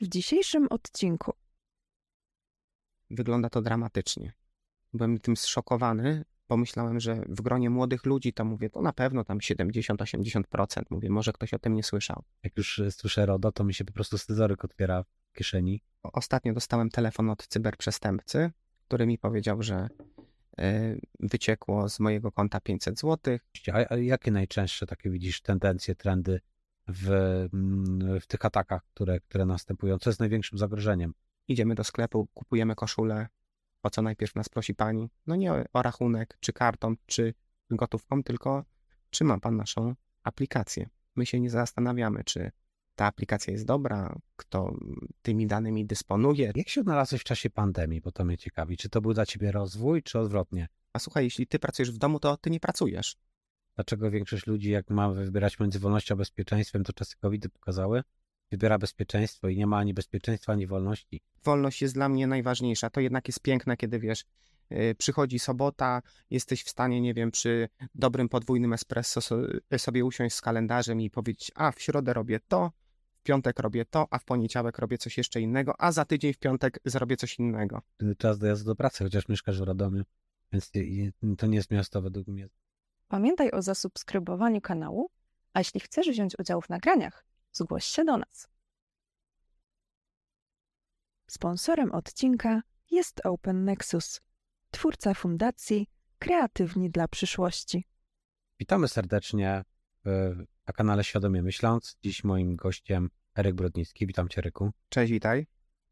[0.00, 1.32] W dzisiejszym odcinku
[3.10, 4.32] wygląda to dramatycznie.
[4.92, 6.24] Byłem tym zszokowany.
[6.46, 10.82] Pomyślałem, że w gronie młodych ludzi to mówię, to na pewno tam 70-80%.
[10.90, 12.22] Mówię, może ktoś o tym nie słyszał.
[12.42, 15.82] Jak już e, słyszę RODO, to mi się po prostu scyzoryk otwiera w kieszeni.
[16.02, 18.50] Ostatnio dostałem telefon od cyberprzestępcy,
[18.86, 19.88] który mi powiedział, że
[20.60, 23.38] y, wyciekło z mojego konta 500 zł.
[23.72, 26.40] A, a jakie najczęstsze takie widzisz tendencje, trendy
[26.88, 27.10] w,
[27.52, 29.98] mm, w tych atakach, które, które następują?
[29.98, 31.14] Co jest największym zagrożeniem?
[31.48, 33.28] Idziemy do sklepu, kupujemy koszulę.
[33.82, 35.10] O co najpierw nas prosi pani?
[35.26, 37.34] No nie o rachunek, czy kartą, czy
[37.70, 38.64] gotówką, tylko
[39.10, 40.88] czy ma pan naszą aplikację.
[41.16, 42.50] My się nie zastanawiamy, czy
[42.94, 44.74] ta aplikacja jest dobra, kto
[45.22, 46.52] tymi danymi dysponuje.
[46.54, 48.76] Jak się odnalazłeś w czasie pandemii, bo to mnie ciekawi.
[48.76, 50.68] Czy to był dla ciebie rozwój, czy odwrotnie?
[50.92, 53.16] A słuchaj, jeśli ty pracujesz w domu, to ty nie pracujesz.
[53.76, 58.02] Dlaczego większość ludzi, jak ma wybierać między wolnością a bezpieczeństwem, to czasy covid pokazały,
[58.50, 61.20] wybiera bezpieczeństwo i nie ma ani bezpieczeństwa, ani wolności.
[61.44, 62.90] Wolność jest dla mnie najważniejsza.
[62.90, 64.24] To jednak jest piękne, kiedy wiesz,
[64.70, 69.20] yy, przychodzi sobota, jesteś w stanie, nie wiem, przy dobrym podwójnym espresso
[69.78, 72.72] sobie usiąść z kalendarzem i powiedzieć, a w środę robię to,
[73.16, 76.38] w piątek robię to, a w poniedziałek robię coś jeszcze innego, a za tydzień w
[76.38, 77.82] piątek zrobię coś innego.
[78.18, 80.02] Czas dojazdu do pracy, chociaż mieszkasz w Radomiu,
[80.52, 80.70] więc
[81.38, 82.48] to nie jest miasto według mnie.
[83.08, 85.10] Pamiętaj o zasubskrybowaniu kanału,
[85.52, 88.48] a jeśli chcesz wziąć udział w nagraniach, zgłoś się do nas.
[91.30, 94.20] Sponsorem odcinka jest Open Nexus,
[94.70, 95.88] twórca fundacji
[96.18, 97.84] Kreatywni dla przyszłości.
[98.60, 99.64] Witamy serdecznie
[100.66, 101.96] na kanale Świadomie Myśląc.
[102.02, 104.06] Dziś moim gościem Eryk Brodnicki.
[104.06, 104.70] Witam Cię, Ryku.
[104.88, 105.46] Cześć, witaj.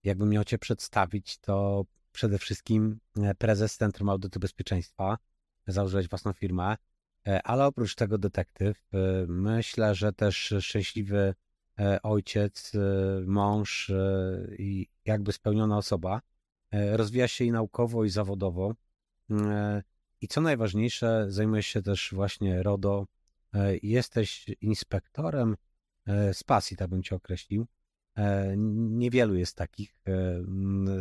[0.05, 5.18] Jakbym miał Cię przedstawić, to przede wszystkim e, prezes Centrum Audytu Bezpieczeństwa.
[5.66, 6.77] Założyłeś własną firmę, e,
[7.44, 8.88] ale oprócz tego detektyw.
[8.94, 11.34] E, myślę, że też szczęśliwy
[11.78, 12.78] E, ojciec, e,
[13.26, 16.20] mąż e, i jakby spełniona osoba.
[16.72, 18.74] Rozwija się i naukowo, i zawodowo.
[20.20, 23.06] I co najważniejsze, zajmujesz się też właśnie RODO.
[23.82, 25.56] Jesteś inspektorem
[26.32, 27.66] z pasji, tak bym cię określił.
[28.77, 29.94] Niewielu jest takich.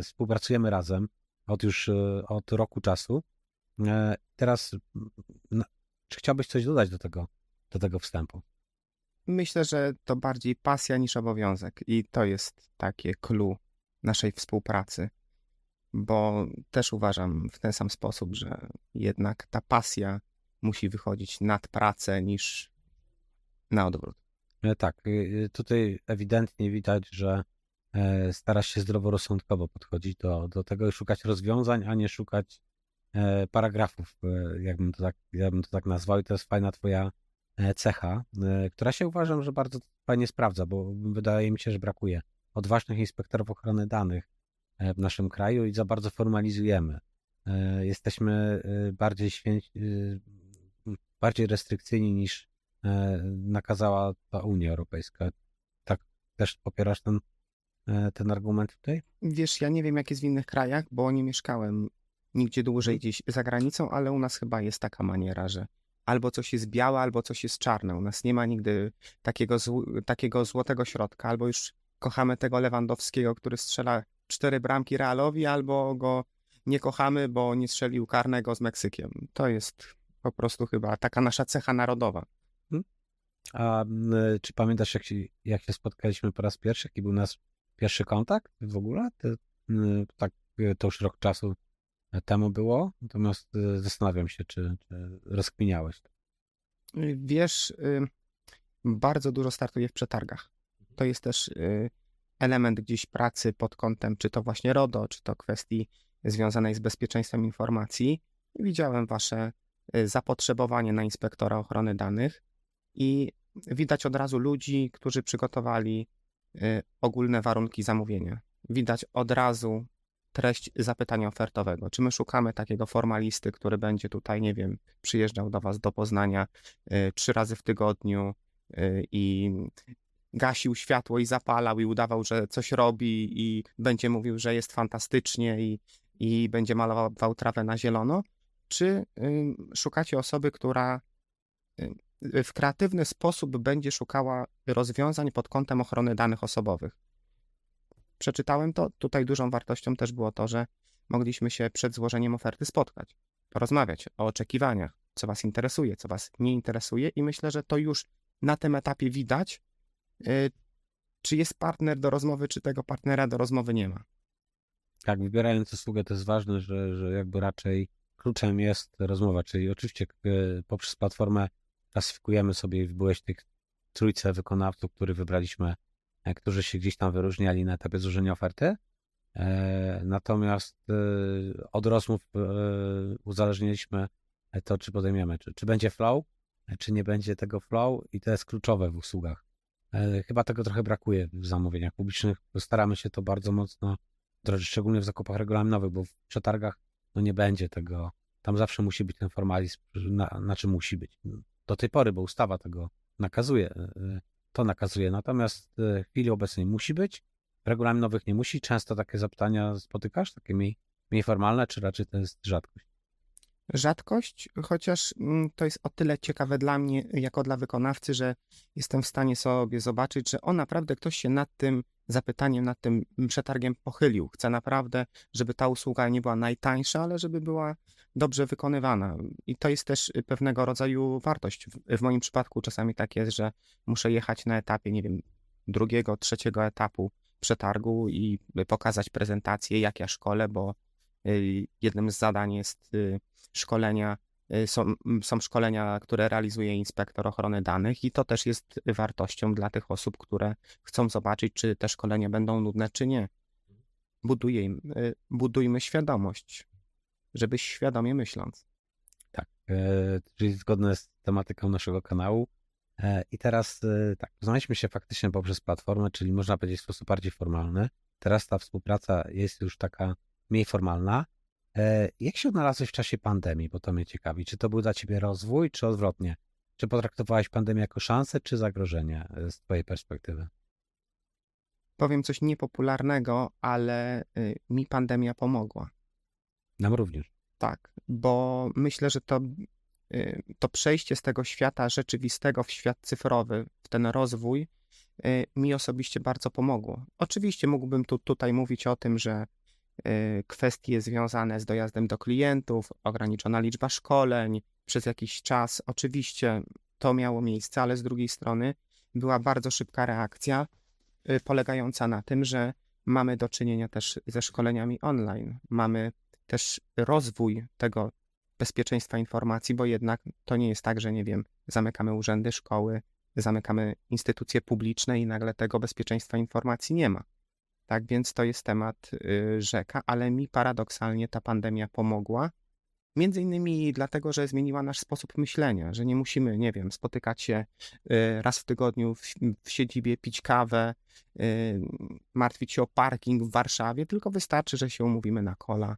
[0.02, 1.08] Współpracujemy razem
[1.46, 1.90] od już
[2.28, 3.22] od roku czasu.
[4.36, 4.76] Teraz,
[6.12, 7.28] czy chciałbyś coś dodać do tego,
[7.70, 8.42] do tego wstępu?
[9.26, 13.56] Myślę, że to bardziej pasja niż obowiązek i to jest takie clue
[14.02, 15.10] naszej współpracy,
[15.92, 20.20] bo też uważam w ten sam sposób, że jednak ta pasja
[20.62, 22.70] musi wychodzić nad pracę niż
[23.70, 24.16] na odwrót.
[24.62, 27.42] E, tak, y, y, tutaj ewidentnie widać, że
[27.92, 32.60] e, starasz się zdroworozsądkowo podchodzić do, do tego i szukać rozwiązań, a nie szukać
[33.50, 34.20] paragrafów,
[34.60, 36.18] jakbym to tak, jakbym to tak nazwał.
[36.18, 37.10] I to jest fajna twoja
[37.56, 41.78] E, cecha, e, która się uważam, że bardzo fajnie sprawdza, bo wydaje mi się, że
[41.78, 42.20] brakuje
[42.54, 44.28] odważnych inspektorów ochrony danych
[44.78, 46.98] e, w naszym kraju i za bardzo formalizujemy.
[47.80, 48.62] Jesteśmy
[48.92, 49.70] bardziej święci,
[51.20, 52.48] bardziej restrykcyjni niż
[53.26, 55.28] nakazała ta Unia Europejska.
[55.84, 56.00] Tak
[56.36, 57.18] też popierasz ten,
[58.14, 59.02] ten argument tutaj?
[59.22, 61.88] Wiesz, ja nie wiem, jak jest w innych krajach, bo nie mieszkałem
[62.34, 65.66] nigdzie dłużej gdzieś za granicą, ale u nas chyba jest taka maniera, że
[66.04, 67.96] albo coś jest białe, albo coś jest czarne.
[67.96, 69.56] U nas nie ma nigdy takiego,
[70.04, 76.24] takiego złotego środka, albo już kochamy tego Lewandowskiego, który strzela cztery bramki Realowi, albo go
[76.66, 79.10] nie kochamy, bo nie strzelił karnego z Meksykiem.
[79.32, 82.26] To jest po prostu chyba taka nasza cecha narodowa.
[82.70, 82.84] Hmm?
[83.52, 83.84] A
[84.42, 85.14] czy pamiętasz, jak się,
[85.44, 86.88] jak się spotkaliśmy po raz pierwszy?
[86.88, 87.38] Jaki był nasz
[87.76, 89.08] pierwszy kontakt w ogóle?
[89.18, 89.28] To,
[90.16, 90.32] tak,
[90.78, 91.54] to już rok czasu
[92.20, 96.10] temu było, natomiast y, zastanawiam się, czy, czy rozkminiałeś to.
[97.16, 98.04] Wiesz, y,
[98.84, 100.50] bardzo dużo startuję w przetargach.
[100.96, 101.90] To jest też y,
[102.38, 105.88] element gdzieś pracy pod kątem, czy to właśnie RODO, czy to kwestii
[106.24, 108.22] związanej z bezpieczeństwem informacji.
[108.58, 109.52] Widziałem wasze
[110.04, 112.42] zapotrzebowanie na inspektora ochrony danych
[112.94, 113.32] i
[113.66, 116.08] widać od razu ludzi, którzy przygotowali
[117.00, 118.40] ogólne warunki zamówienia.
[118.68, 119.86] Widać od razu
[120.32, 121.90] treść zapytania ofertowego.
[121.90, 126.46] Czy my szukamy takiego formalisty, który będzie tutaj, nie wiem, przyjeżdżał do Was do Poznania
[126.92, 128.34] y, trzy razy w tygodniu
[128.78, 129.50] y, i
[130.32, 135.60] gasił światło i zapalał i udawał, że coś robi i będzie mówił, że jest fantastycznie
[135.60, 135.80] i,
[136.20, 138.22] i będzie malował trawę na zielono?
[138.68, 138.84] Czy
[139.18, 141.00] y, szukacie osoby, która
[142.44, 147.01] w kreatywny sposób będzie szukała rozwiązań pod kątem ochrony danych osobowych?
[148.22, 150.66] Przeczytałem to, tutaj dużą wartością też było to, że
[151.08, 153.16] mogliśmy się przed złożeniem oferty spotkać,
[153.50, 158.06] porozmawiać o oczekiwaniach, co Was interesuje, co Was nie interesuje, i myślę, że to już
[158.42, 159.60] na tym etapie widać,
[160.26, 160.50] y,
[161.22, 164.04] czy jest partner do rozmowy, czy tego partnera do rozmowy nie ma.
[165.04, 170.06] Tak, wybierając usługę to jest ważne, że, że jakby raczej kluczem jest rozmowa, czyli oczywiście
[170.24, 170.30] e,
[170.66, 171.48] poprzez platformę
[171.92, 173.36] klasyfikujemy sobie, byłeś tych
[173.92, 175.74] trójce wykonawców, których wybraliśmy,
[176.36, 178.76] którzy się gdzieś tam wyróżniali na etapie złożenia oferty.
[179.36, 180.76] E, natomiast
[181.72, 182.30] od rozmów
[183.24, 184.08] uzależniliśmy
[184.64, 186.24] to, czy podejmiemy, czy, czy będzie flow,
[186.78, 189.44] czy nie będzie tego flow i to jest kluczowe w usługach.
[190.26, 192.38] Chyba tego trochę brakuje w zamówieniach publicznych.
[192.58, 193.96] Staramy się to bardzo mocno
[194.44, 196.78] drożyć, szczególnie w zakupach regulaminowych, bo w przetargach
[197.14, 198.12] no nie będzie tego.
[198.42, 201.20] Tam zawsze musi być ten formalizm, na, na czym musi być.
[201.66, 204.20] Do tej pory, bo ustawa tego nakazuje, e, e,
[204.52, 205.10] to nakazuje.
[205.10, 207.24] Natomiast w chwili obecnej musi być,
[207.64, 208.60] w regulaminowych nie musi.
[208.60, 210.76] Często takie zapytania spotykasz, takie mniej,
[211.10, 212.92] mniej formalne, czy raczej to jest rzadkość?
[213.74, 218.34] rzadkość, chociaż mm, to jest o tyle ciekawe dla mnie, jako dla wykonawcy, że
[218.76, 223.04] jestem w stanie sobie zobaczyć, że o naprawdę ktoś się nad tym zapytaniem, nad tym
[223.28, 224.28] przetargiem pochylił.
[224.28, 227.76] Chce naprawdę, żeby ta usługa nie była najtańsza, ale żeby była
[228.16, 229.16] dobrze wykonywana.
[229.46, 231.66] I to jest też pewnego rodzaju wartość.
[231.98, 233.52] W, moim przypadku czasami tak jest, że
[233.86, 235.20] muszę jechać na etapie, nie wiem,
[235.68, 237.10] drugiego, trzeciego etapu
[237.40, 238.38] przetargu i
[238.68, 240.74] pokazać prezentację, jak ja szkole, bo
[241.26, 243.20] y, jednym z zadań jest y,
[243.52, 244.31] szkolenia, y,
[244.66, 249.90] są, są szkolenia, które realizuje inspektor ochrony danych i to też jest wartością dla tych
[249.90, 253.28] osób, które chcą zobaczyć, czy te szkolenia będą nudne, czy nie.
[254.24, 256.68] Budujmy, y, budujmy świadomość,
[257.34, 258.66] żebyś świadomie myśląc.
[259.30, 262.48] Tak, e, czyli zgodne z tematyką naszego kanału.
[262.98, 267.08] E, I teraz e, tak, poznaliśmy się faktycznie poprzez platformę, czyli można powiedzieć w sposób
[267.08, 267.88] bardziej formalny.
[268.18, 270.16] Teraz ta współpraca jest już taka
[270.50, 271.26] mniej formalna,
[272.20, 274.44] jak się odnalazłeś w czasie pandemii, bo to mnie ciekawi?
[274.44, 276.36] Czy to był dla ciebie rozwój, czy odwrotnie?
[276.76, 280.48] Czy potraktowałeś pandemię jako szansę, czy zagrożenie e, z twojej perspektywy?
[281.96, 285.90] Powiem coś niepopularnego, ale y, mi pandemia pomogła.
[286.78, 287.32] Nam również.
[287.58, 289.40] Tak, bo myślę, że to,
[290.14, 294.68] y, to przejście z tego świata rzeczywistego w świat cyfrowy, w ten rozwój,
[295.26, 297.04] y, mi osobiście bardzo pomogło.
[297.18, 299.46] Oczywiście mógłbym tu, tutaj mówić o tym, że
[300.46, 305.82] kwestie związane z dojazdem do klientów, ograniczona liczba szkoleń przez jakiś czas.
[305.86, 306.62] Oczywiście
[306.98, 308.74] to miało miejsce, ale z drugiej strony
[309.14, 310.66] była bardzo szybka reakcja
[311.30, 312.74] y, polegająca na tym, że
[313.06, 315.58] mamy do czynienia też ze szkoleniami online.
[315.70, 316.12] Mamy
[316.46, 318.12] też rozwój tego
[318.58, 323.02] bezpieczeństwa informacji, bo jednak to nie jest tak, że nie wiem, zamykamy urzędy, szkoły,
[323.36, 327.24] zamykamy instytucje publiczne i nagle tego bezpieczeństwa informacji nie ma.
[327.86, 332.50] Tak więc to jest temat y, rzeka, ale mi paradoksalnie ta pandemia pomogła.
[333.16, 337.64] Między innymi dlatego, że zmieniła nasz sposób myślenia, że nie musimy, nie wiem, spotykać się
[338.12, 339.22] y, raz w tygodniu w,
[339.62, 340.94] w siedzibie, pić kawę,
[341.40, 341.80] y,
[342.34, 345.96] martwić się o parking w Warszawie, tylko wystarczy, że się umówimy na kola,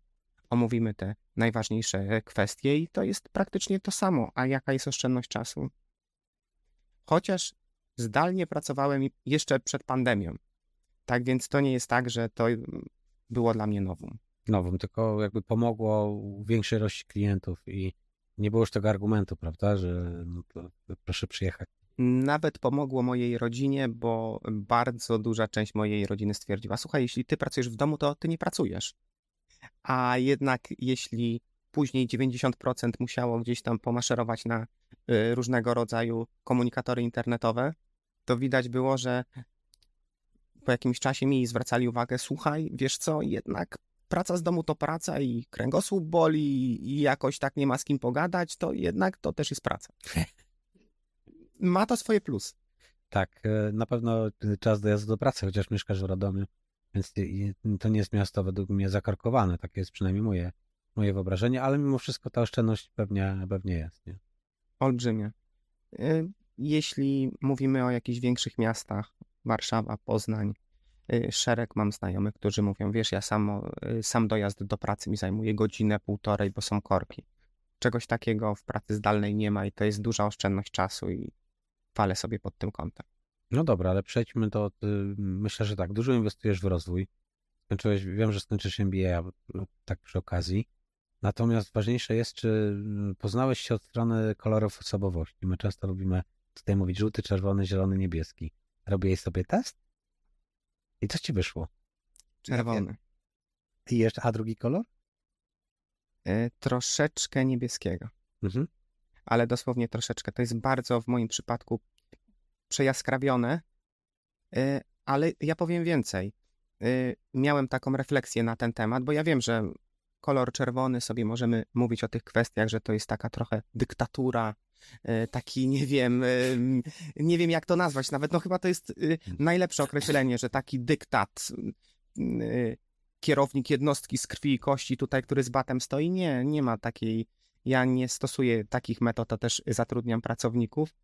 [0.51, 4.31] omówimy te najważniejsze kwestie i to jest praktycznie to samo.
[4.35, 5.71] A jaka jest oszczędność czasu?
[7.07, 7.55] Chociaż
[7.97, 10.37] zdalnie pracowałem jeszcze przed pandemią.
[11.05, 12.47] Tak więc to nie jest tak, że to
[13.31, 14.19] było dla mnie nowum.
[14.49, 17.93] Nowym, tylko jakby pomogło większej ilości klientów i
[18.39, 20.43] nie było już tego argumentu, prawda, że no
[21.05, 21.69] proszę przyjechać.
[21.99, 27.69] Nawet pomogło mojej rodzinie, bo bardzo duża część mojej rodziny stwierdziła: Słuchaj, jeśli ty pracujesz
[27.69, 28.95] w domu, to ty nie pracujesz.
[29.83, 34.67] A jednak jeśli później 90% musiało gdzieś tam pomaszerować na
[35.11, 37.73] y, różnego rodzaju komunikatory internetowe,
[38.25, 39.25] to widać było, że
[40.65, 43.79] po jakimś czasie mi zwracali uwagę, słuchaj, wiesz co, jednak
[44.09, 47.99] praca z domu to praca i kręgosłup boli i jakoś tak nie ma z kim
[47.99, 49.93] pogadać, to jednak to też jest praca.
[51.61, 52.55] Ma to swoje plusy.
[53.09, 54.29] Tak, e, na pewno
[54.61, 56.45] czas dojazdu do pracy, chociaż mieszkasz w Radomiu,
[56.95, 57.13] więc
[57.81, 60.53] to nie jest miasto według mnie zakarkowane, takie jest przynajmniej moje,
[60.97, 64.07] moje wyobrażenie, ale mimo wszystko ta oszczędność pewnie, pewnie jest.
[64.07, 64.19] Nie?
[64.81, 65.31] Olbrzymie.
[65.99, 66.29] E,
[66.59, 69.13] jeśli mówimy o jakichś większych miastach,
[69.45, 70.55] Warszawa, Poznań.
[71.13, 75.17] Y, szereg mam znajomych, którzy mówią, wiesz, ja sam, y, sam dojazd do pracy mi
[75.17, 77.25] zajmuje godzinę, półtorej, bo są korki.
[77.79, 81.33] Czegoś takiego w pracy zdalnej nie ma i to jest duża oszczędność czasu i
[81.95, 83.07] falę sobie pod tym kątem.
[83.51, 84.71] No dobra, ale przejdźmy do,
[85.19, 87.09] myślę, że tak, dużo inwestujesz w rozwój.
[87.65, 89.23] Skończyłeś, wiem, że skończysz MBA,
[89.85, 90.69] tak przy okazji.
[91.23, 92.77] Natomiast ważniejsze jest, czy
[93.19, 95.47] poznałeś się od strony kolorów osobowości.
[95.47, 96.23] My często lubimy
[96.55, 98.53] tutaj mówić żółty, czerwony, zielony, niebieski.
[98.87, 99.77] Robiłeś sobie test?
[101.01, 101.69] I co ci wyszło?
[102.43, 102.97] Czerwony.
[103.91, 104.85] I jeszcze, a drugi kolor?
[106.25, 108.09] E, troszeczkę niebieskiego.
[108.43, 108.69] Mhm.
[109.25, 110.33] Ale dosłownie troszeczkę.
[110.33, 111.81] To jest bardzo w moim przypadku
[112.69, 113.61] przejaskrawione,
[114.57, 116.33] e, ale ja powiem więcej.
[116.83, 119.73] Y, miałem taką refleksję na ten temat, bo ja wiem, że
[120.21, 124.55] kolor czerwony sobie możemy mówić o tych kwestiach, że to jest taka trochę dyktatura,
[125.31, 126.83] taki nie wiem, y,
[127.17, 128.95] nie wiem jak to nazwać, nawet no chyba to jest
[129.39, 131.53] najlepsze określenie, że taki dyktat,
[133.21, 137.27] kierownik jednostki z krwi i kości tutaj, który z batem stoi, nie, nie ma takiej,
[137.65, 140.95] ja nie stosuję takich metod, to też zatrudniam pracowników.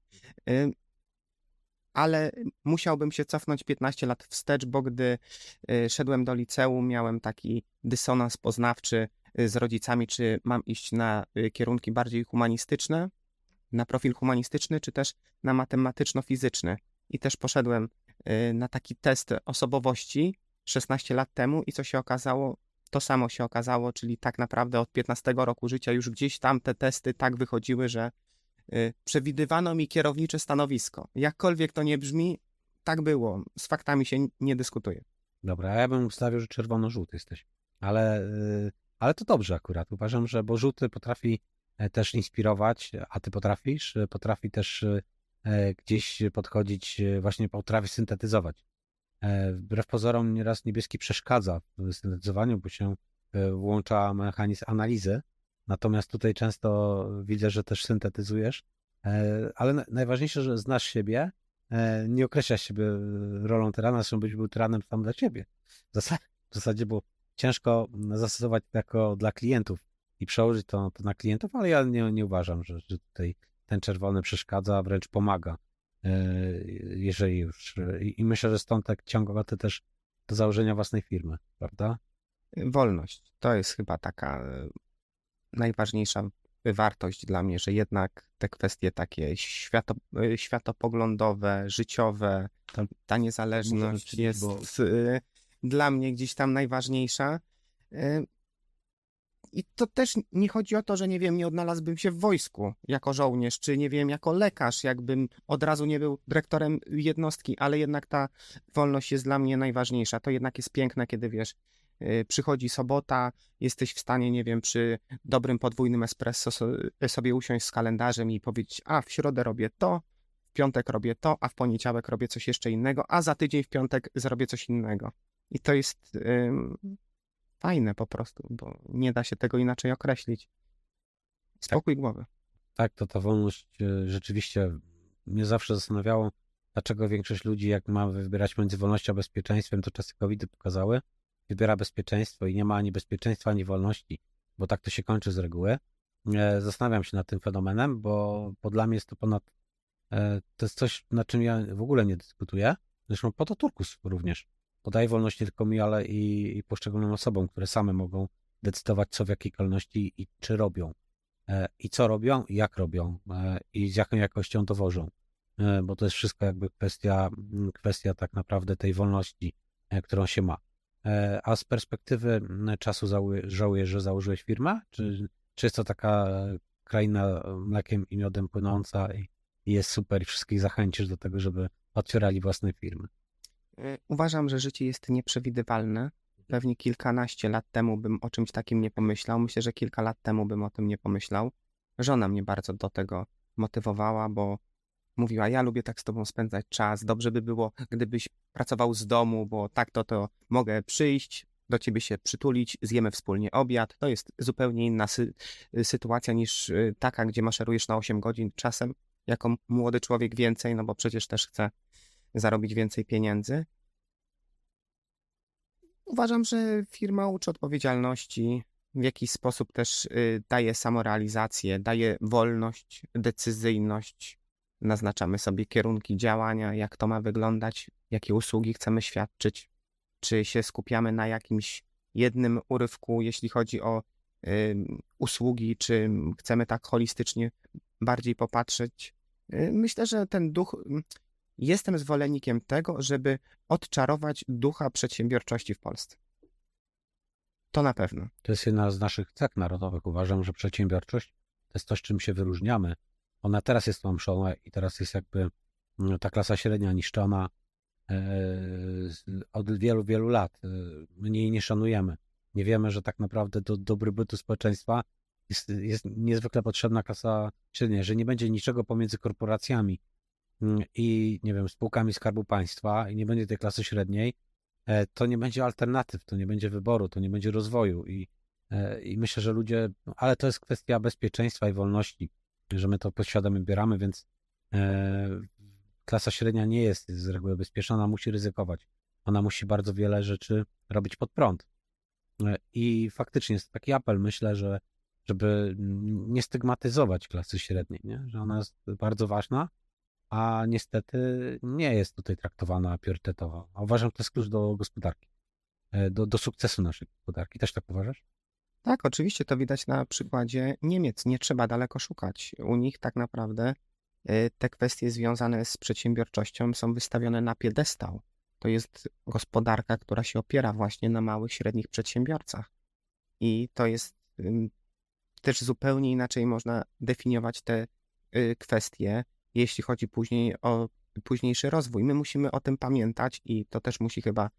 [1.92, 2.30] Ale
[2.64, 5.18] musiałbym się cofnąć 15 lat wstecz, bo gdy
[5.70, 9.08] y, szedłem do liceum, miałem taki dysonans poznawczy
[9.40, 13.08] y, z rodzicami, czy mam iść na y, kierunki bardziej humanistyczne,
[13.72, 16.76] na profil humanistyczny, czy też na matematyczno-fizyczny.
[17.10, 17.88] I też poszedłem
[18.54, 20.34] na taki test osobowości
[20.64, 22.56] 16 lat temu i co się okazało?
[22.90, 26.74] To samo się okazało, czyli tak naprawdę od 15 roku życia już gdzieś tam te
[26.74, 28.10] testy tak wychodziły, że
[28.74, 31.08] Y, przewidywano mi kierownicze stanowisko.
[31.14, 32.38] Jakkolwiek to nie brzmi,
[32.84, 33.44] tak było.
[33.58, 35.04] Z faktami się nie dyskutuje.
[35.44, 37.46] Dobra, ja bym ustawił, że czerwono-żółty jesteś.
[37.80, 39.92] Ale, y, ale to dobrze akurat.
[39.92, 41.40] Uważam, że bo żółty potrafi
[41.92, 44.86] też inspirować, a ty potrafisz, e, potrafi też
[45.44, 48.64] e, gdzieś podchodzić, właśnie potrafi syntetyzować.
[49.52, 52.94] Wbrew pozorom nieraz niebieski przeszkadza w syntetyzowaniu, bo się
[53.52, 55.22] włącza mechanizm analizy,
[55.70, 58.64] Natomiast tutaj często widzę, że też syntetyzujesz,
[59.04, 61.30] e, ale najważniejsze, że znasz siebie,
[61.70, 62.84] e, nie określasz siebie
[63.42, 65.44] rolą tyrana, zresztą byś był tyranem sam dla siebie.
[65.66, 67.02] W zasadzie, w zasadzie bo
[67.36, 69.89] ciężko zastosować jako dla klientów
[70.20, 73.34] i przełożyć to, to na klientów, ale ja nie, nie uważam, że, że tutaj
[73.66, 75.56] ten czerwony przeszkadza, a wręcz pomaga,
[76.04, 76.10] e,
[76.96, 77.74] jeżeli już.
[78.00, 79.82] I myślę, że stąd tak ciągowaty też
[80.26, 81.98] do założenia własnej firmy, prawda?
[82.56, 83.32] Wolność.
[83.38, 84.44] To jest chyba taka
[85.52, 86.30] najważniejsza
[86.64, 89.94] wartość dla mnie, że jednak te kwestie takie świato,
[90.36, 92.48] światopoglądowe, życiowe,
[93.06, 94.44] ta, niezależność jest
[95.62, 97.40] dla mnie gdzieś tam najważniejsza.
[99.54, 102.18] Y, I to też nie chodzi o to, że nie wiem, nie odnalazłbym się w
[102.18, 107.58] wojsku jako żołnierz, czy nie wiem, jako lekarz, jakbym od razu nie był dyrektorem jednostki,
[107.58, 108.28] ale jednak ta
[108.74, 110.20] wolność jest dla mnie najważniejsza.
[110.20, 111.54] To jednak jest piękne, kiedy wiesz,
[112.02, 116.50] Y, przychodzi sobota, jesteś w stanie, nie wiem, przy dobrym podwójnym espresso
[117.08, 120.02] sobie usiąść z kalendarzem i powiedzieć, a w środę robię to,
[120.44, 123.68] w piątek robię to, a w poniedziałek robię coś jeszcze innego, a za tydzień w
[123.68, 125.12] piątek zrobię coś innego.
[125.50, 126.18] I to jest
[127.60, 130.48] fajne po prostu, bo nie da się tego inaczej określić.
[131.60, 132.00] Spokój tak.
[132.00, 132.24] głowy.
[132.74, 134.78] Tak, to ta wolność e, rzeczywiście
[135.26, 136.30] mnie zawsze zastanawiało,
[136.72, 141.00] dlaczego większość ludzi, jak ma wybierać między wolnością a bezpieczeństwem, to czasy COVID pokazały,
[141.48, 144.18] wybiera bezpieczeństwo i nie ma ani bezpieczeństwa, ani wolności,
[144.58, 145.78] bo tak to się kończy z reguły.
[146.34, 149.50] E, zastanawiam się nad tym fenomenem, bo, bo dla mnie jest to ponad.
[150.12, 152.74] E, to jest coś, nad czym ja w ogóle nie dyskutuję.
[153.08, 154.48] Zresztą po to Turkus również.
[154.82, 158.28] Podaje wolność nie tylko mi, ale i, i poszczególnym osobom, które same mogą
[158.62, 160.94] decydować, co w jakiej kolejności i czy robią.
[161.48, 163.18] E, I co robią, i jak robią,
[163.72, 165.10] i z jaką jakością dowożą.
[165.82, 167.30] Bo to jest wszystko jakby kwestia,
[167.74, 169.52] kwestia tak naprawdę tej wolności,
[170.02, 170.56] którą się ma.
[171.04, 172.40] E, a z perspektywy
[172.78, 173.06] czasu
[173.44, 174.80] żałujesz, że założyłeś firmę?
[174.90, 176.26] Czy, czy jest to taka
[176.84, 179.28] kraina mlekiem i miodem płynąca i
[179.66, 183.08] jest super i wszystkich zachęcisz do tego, żeby otwierali własne firmy?
[183.80, 186.10] E, uważam, że życie jest nieprzewidywalne.
[186.46, 189.38] Pewnie kilkanaście lat temu bym o czymś takim nie pomyślał.
[189.38, 191.50] Myślę, że kilka lat temu bym o tym nie pomyślał.
[191.98, 194.58] Żona mnie bardzo do tego motywowała, bo
[195.16, 199.46] mówiła, ja lubię tak z tobą spędzać czas, dobrze by było, gdybyś pracował z domu,
[199.46, 203.96] bo tak to to mogę przyjść, do ciebie się przytulić, zjemy wspólnie obiad.
[203.98, 205.34] To jest zupełnie inna sy
[205.82, 208.94] sytuacja niż y, taka, gdzie maszerujesz na 8 godzin czasem
[209.26, 211.70] jako młody człowiek więcej, no bo przecież też chcę
[212.34, 213.66] zarobić więcej pieniędzy.
[216.04, 218.62] Uważam, że firma uczy odpowiedzialności,
[218.94, 224.38] w jakiś sposób też y, daje samorealizację, daje wolność, decyzyjność,
[224.80, 229.70] naznaczamy sobie kierunki działania, jak to ma wyglądać, jakie usługi chcemy świadczyć,
[230.20, 231.84] czy się skupiamy na jakimś
[232.14, 234.02] jednym urywku, jeśli chodzi o
[234.46, 234.76] y,
[235.18, 237.50] usługi, czy chcemy tak holistycznie
[238.00, 239.14] bardziej popatrzeć.
[239.54, 240.76] Y, myślę, że ten duch,
[241.60, 243.38] jestem zwolennikiem tego, żeby
[243.68, 246.16] odczarować ducha przedsiębiorczości w Polsce.
[247.70, 248.28] To na pewno.
[248.42, 250.06] To jest jedna z naszych cech narodowych.
[250.06, 251.32] Uważam, że przedsiębiorczość
[251.68, 252.94] to jest coś, czym się wyróżniamy
[253.42, 255.50] ona teraz jest tłamszona i teraz jest jakby
[256.00, 257.48] mm, ta klasa średnia niszczona
[258.10, 258.16] e,
[259.52, 260.58] od wielu, wielu lat.
[260.64, 260.68] E,
[261.16, 262.16] my jej nie szanujemy.
[262.54, 265.02] Nie wiemy, że tak naprawdę do dobrobytu społeczeństwa
[265.48, 270.00] jest, jest niezwykle potrzebna klasa średnia, że nie będzie niczego pomiędzy korporacjami,
[270.94, 274.34] i nie wiem, spółkami Skarbu Państwa i nie będzie tej klasy średniej,
[274.86, 278.28] e, to nie będzie alternatyw, to nie będzie wyboru, to nie będzie rozwoju i,
[278.70, 282.30] e, i myślę, że ludzie, no, ale to jest kwestia bezpieczeństwa i wolności,
[282.72, 284.26] że my to podświadomie bieramy, więc
[286.04, 288.86] klasa średnia nie jest z reguły bezpieczna, ona musi ryzykować.
[289.24, 291.66] Ona musi bardzo wiele rzeczy robić pod prąd.
[292.72, 294.80] I faktycznie jest taki apel, myślę, że
[295.24, 295.76] żeby
[296.28, 298.24] nie stygmatyzować klasy średniej, nie?
[298.26, 299.68] że ona jest bardzo ważna,
[300.30, 301.18] a niestety
[301.62, 303.68] nie jest tutaj traktowana priorytetowo.
[303.74, 305.28] A uważam, że to jest klucz do gospodarki,
[305.92, 307.58] e, do, do sukcesu naszej gospodarki.
[307.58, 308.24] Też tak uważasz?
[308.82, 311.26] Tak, oczywiście to widać na przykładzie Niemiec.
[311.26, 312.54] Nie trzeba daleko szukać.
[312.58, 313.74] U nich tak naprawdę
[314.24, 318.20] e, te kwestie związane z przedsiębiorczością są wystawione na piedestał.
[318.58, 322.72] To jest gospodarka, która się opiera właśnie na małych, średnich przedsiębiorcach.
[323.40, 324.14] I to jest
[325.42, 327.86] też zupełnie inaczej można definiować te
[328.36, 330.88] y, kwestie, jeśli chodzi później o
[331.24, 332.04] późniejszy rozwój.
[332.04, 334.50] My musimy o tym pamiętać i to też musi chyba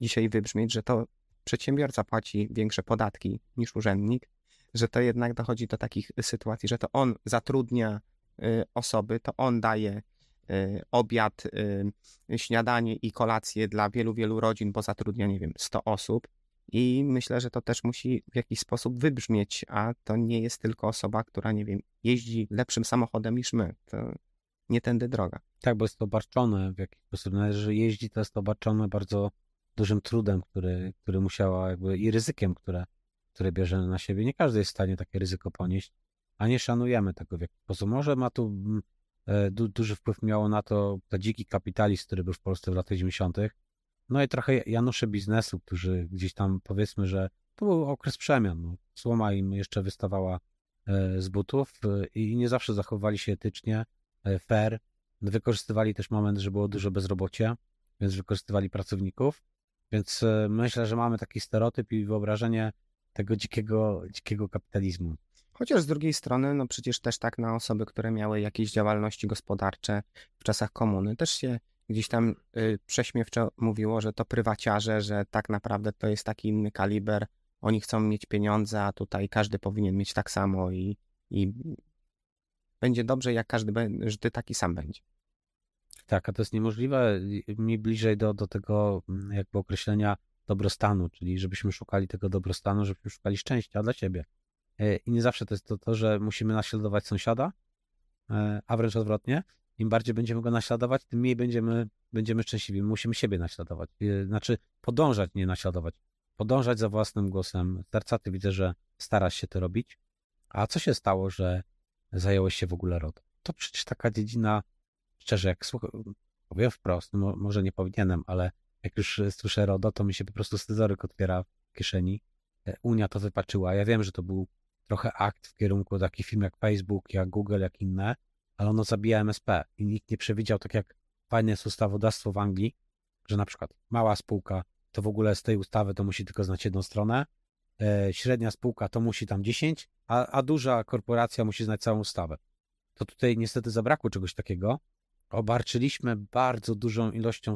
[0.00, 1.04] dzisiaj wybrzmieć, że to
[1.44, 4.28] przedsiębiorca płaci większe podatki niż urzędnik,
[4.74, 8.00] że to jednak dochodzi do takich sytuacji, że to on zatrudnia
[8.42, 10.02] y, osoby, to on daje
[10.50, 11.42] y, obiad,
[12.36, 16.28] śniadanie i kolację dla wielu, wielu rodzin, bo zatrudnia, nie wiem, 100 osób
[16.72, 20.88] i myślę, że to też musi w jakiś sposób wybrzmieć, a to nie jest tylko
[20.88, 23.74] osoba, która, nie wiem, jeździ lepszym samochodem niż my.
[23.84, 24.14] To
[24.68, 25.38] nie tędy droga.
[25.60, 27.32] Tak, bo jest to obarczone w jakiś sposób.
[27.32, 29.30] Nawet, że jeździ, to jest to obarczone bardzo
[29.76, 32.84] dużym trudem, który, który musiała jakby i ryzykiem, które,
[33.32, 34.24] które bierze na siebie.
[34.24, 35.92] Nie każdy jest w stanie takie ryzyko ponieść,
[36.38, 37.88] a nie szanujemy tego w jakiś sposób.
[37.88, 38.82] Może ma tu mm,
[39.26, 42.74] e, du, duży wpływ miało na to ta dziki kapitalizm, który był w Polsce w
[42.74, 43.36] latach 90.,
[44.08, 48.62] no i trochę Janusze biznesu, którzy gdzieś tam powiedzmy, że to był okres przemian.
[48.62, 48.76] No.
[48.94, 50.40] Słoma im jeszcze wystawała
[50.86, 53.84] e, z butów e, i nie zawsze zachowywali się etycznie,
[54.24, 54.78] e, fair.
[55.22, 57.56] Wykorzystywali też moment, że było dużo bezrobocia,
[58.00, 59.42] więc wykorzystywali pracowników.
[59.92, 62.72] Więc myślę, że mamy taki stereotyp i wyobrażenie
[63.12, 65.14] tego dzikiego, dzikiego kapitalizmu.
[65.52, 70.02] Chociaż z drugiej strony, no przecież też tak na osoby, które miały jakieś działalności gospodarcze
[70.36, 75.48] w czasach komuny, też się gdzieś tam y, prześmiewczo mówiło, że to prywaciarze, że tak
[75.48, 77.26] naprawdę to jest taki inny kaliber,
[77.60, 80.96] oni chcą mieć pieniądze, a tutaj każdy powinien mieć tak samo i,
[81.30, 81.52] i
[82.80, 83.72] będzie dobrze, jak każdy
[84.20, 85.00] ty taki sam będzie.
[86.06, 87.20] Tak, a to jest niemożliwe.
[87.58, 90.16] Mi bliżej do, do tego mm, jakby określenia
[90.46, 94.24] dobrostanu, czyli żebyśmy szukali tego dobrostanu, żebyśmy szukali szczęścia dla siebie.
[94.78, 97.52] E, I nie zawsze to jest to, to że musimy naśladować sąsiada,
[98.30, 99.42] e, a wręcz odwrotnie,
[99.78, 102.82] im bardziej będziemy go naśladować, tym mniej będziemy, będziemy szczęśliwi.
[102.82, 103.90] Musimy siebie naśladować.
[104.26, 105.94] Znaczy podążać, nie naśladować.
[106.36, 107.82] Podążać za własnym głosem.
[107.88, 109.98] Starcaty widzę, że starasz się to robić.
[110.48, 111.62] A co się stało, że
[112.12, 113.22] zająłeś się w ogóle RODO?
[113.42, 114.62] To przecież taka dziedzina,
[115.18, 115.90] szczerze, jak słucham,
[116.48, 118.50] powiem wprost, no, może nie powinienem, ale
[118.82, 122.20] jak już słyszę RODO, to mi się po prostu scyzoryk otwiera w kieszeni.
[122.66, 123.74] E, Unia to wypaczyła.
[123.74, 124.48] Ja wiem, że to był
[124.84, 128.16] trochę akt w kierunku takich firm jak Facebook, jak Google, jak inne,
[128.56, 130.96] ale ono zabija MSP i nikt nie przewidział, tak jak
[131.28, 132.76] fajne jest ustawodawstwo w Anglii,
[133.28, 136.64] że na przykład mała spółka to w ogóle z tej ustawy to musi tylko znać
[136.64, 137.26] jedną stronę,
[137.80, 142.36] e, średnia spółka to musi tam 10, a, a duża korporacja musi znać całą ustawę.
[142.94, 144.80] To tutaj niestety zabrakło czegoś takiego.
[145.30, 147.54] Obarczyliśmy bardzo dużą ilością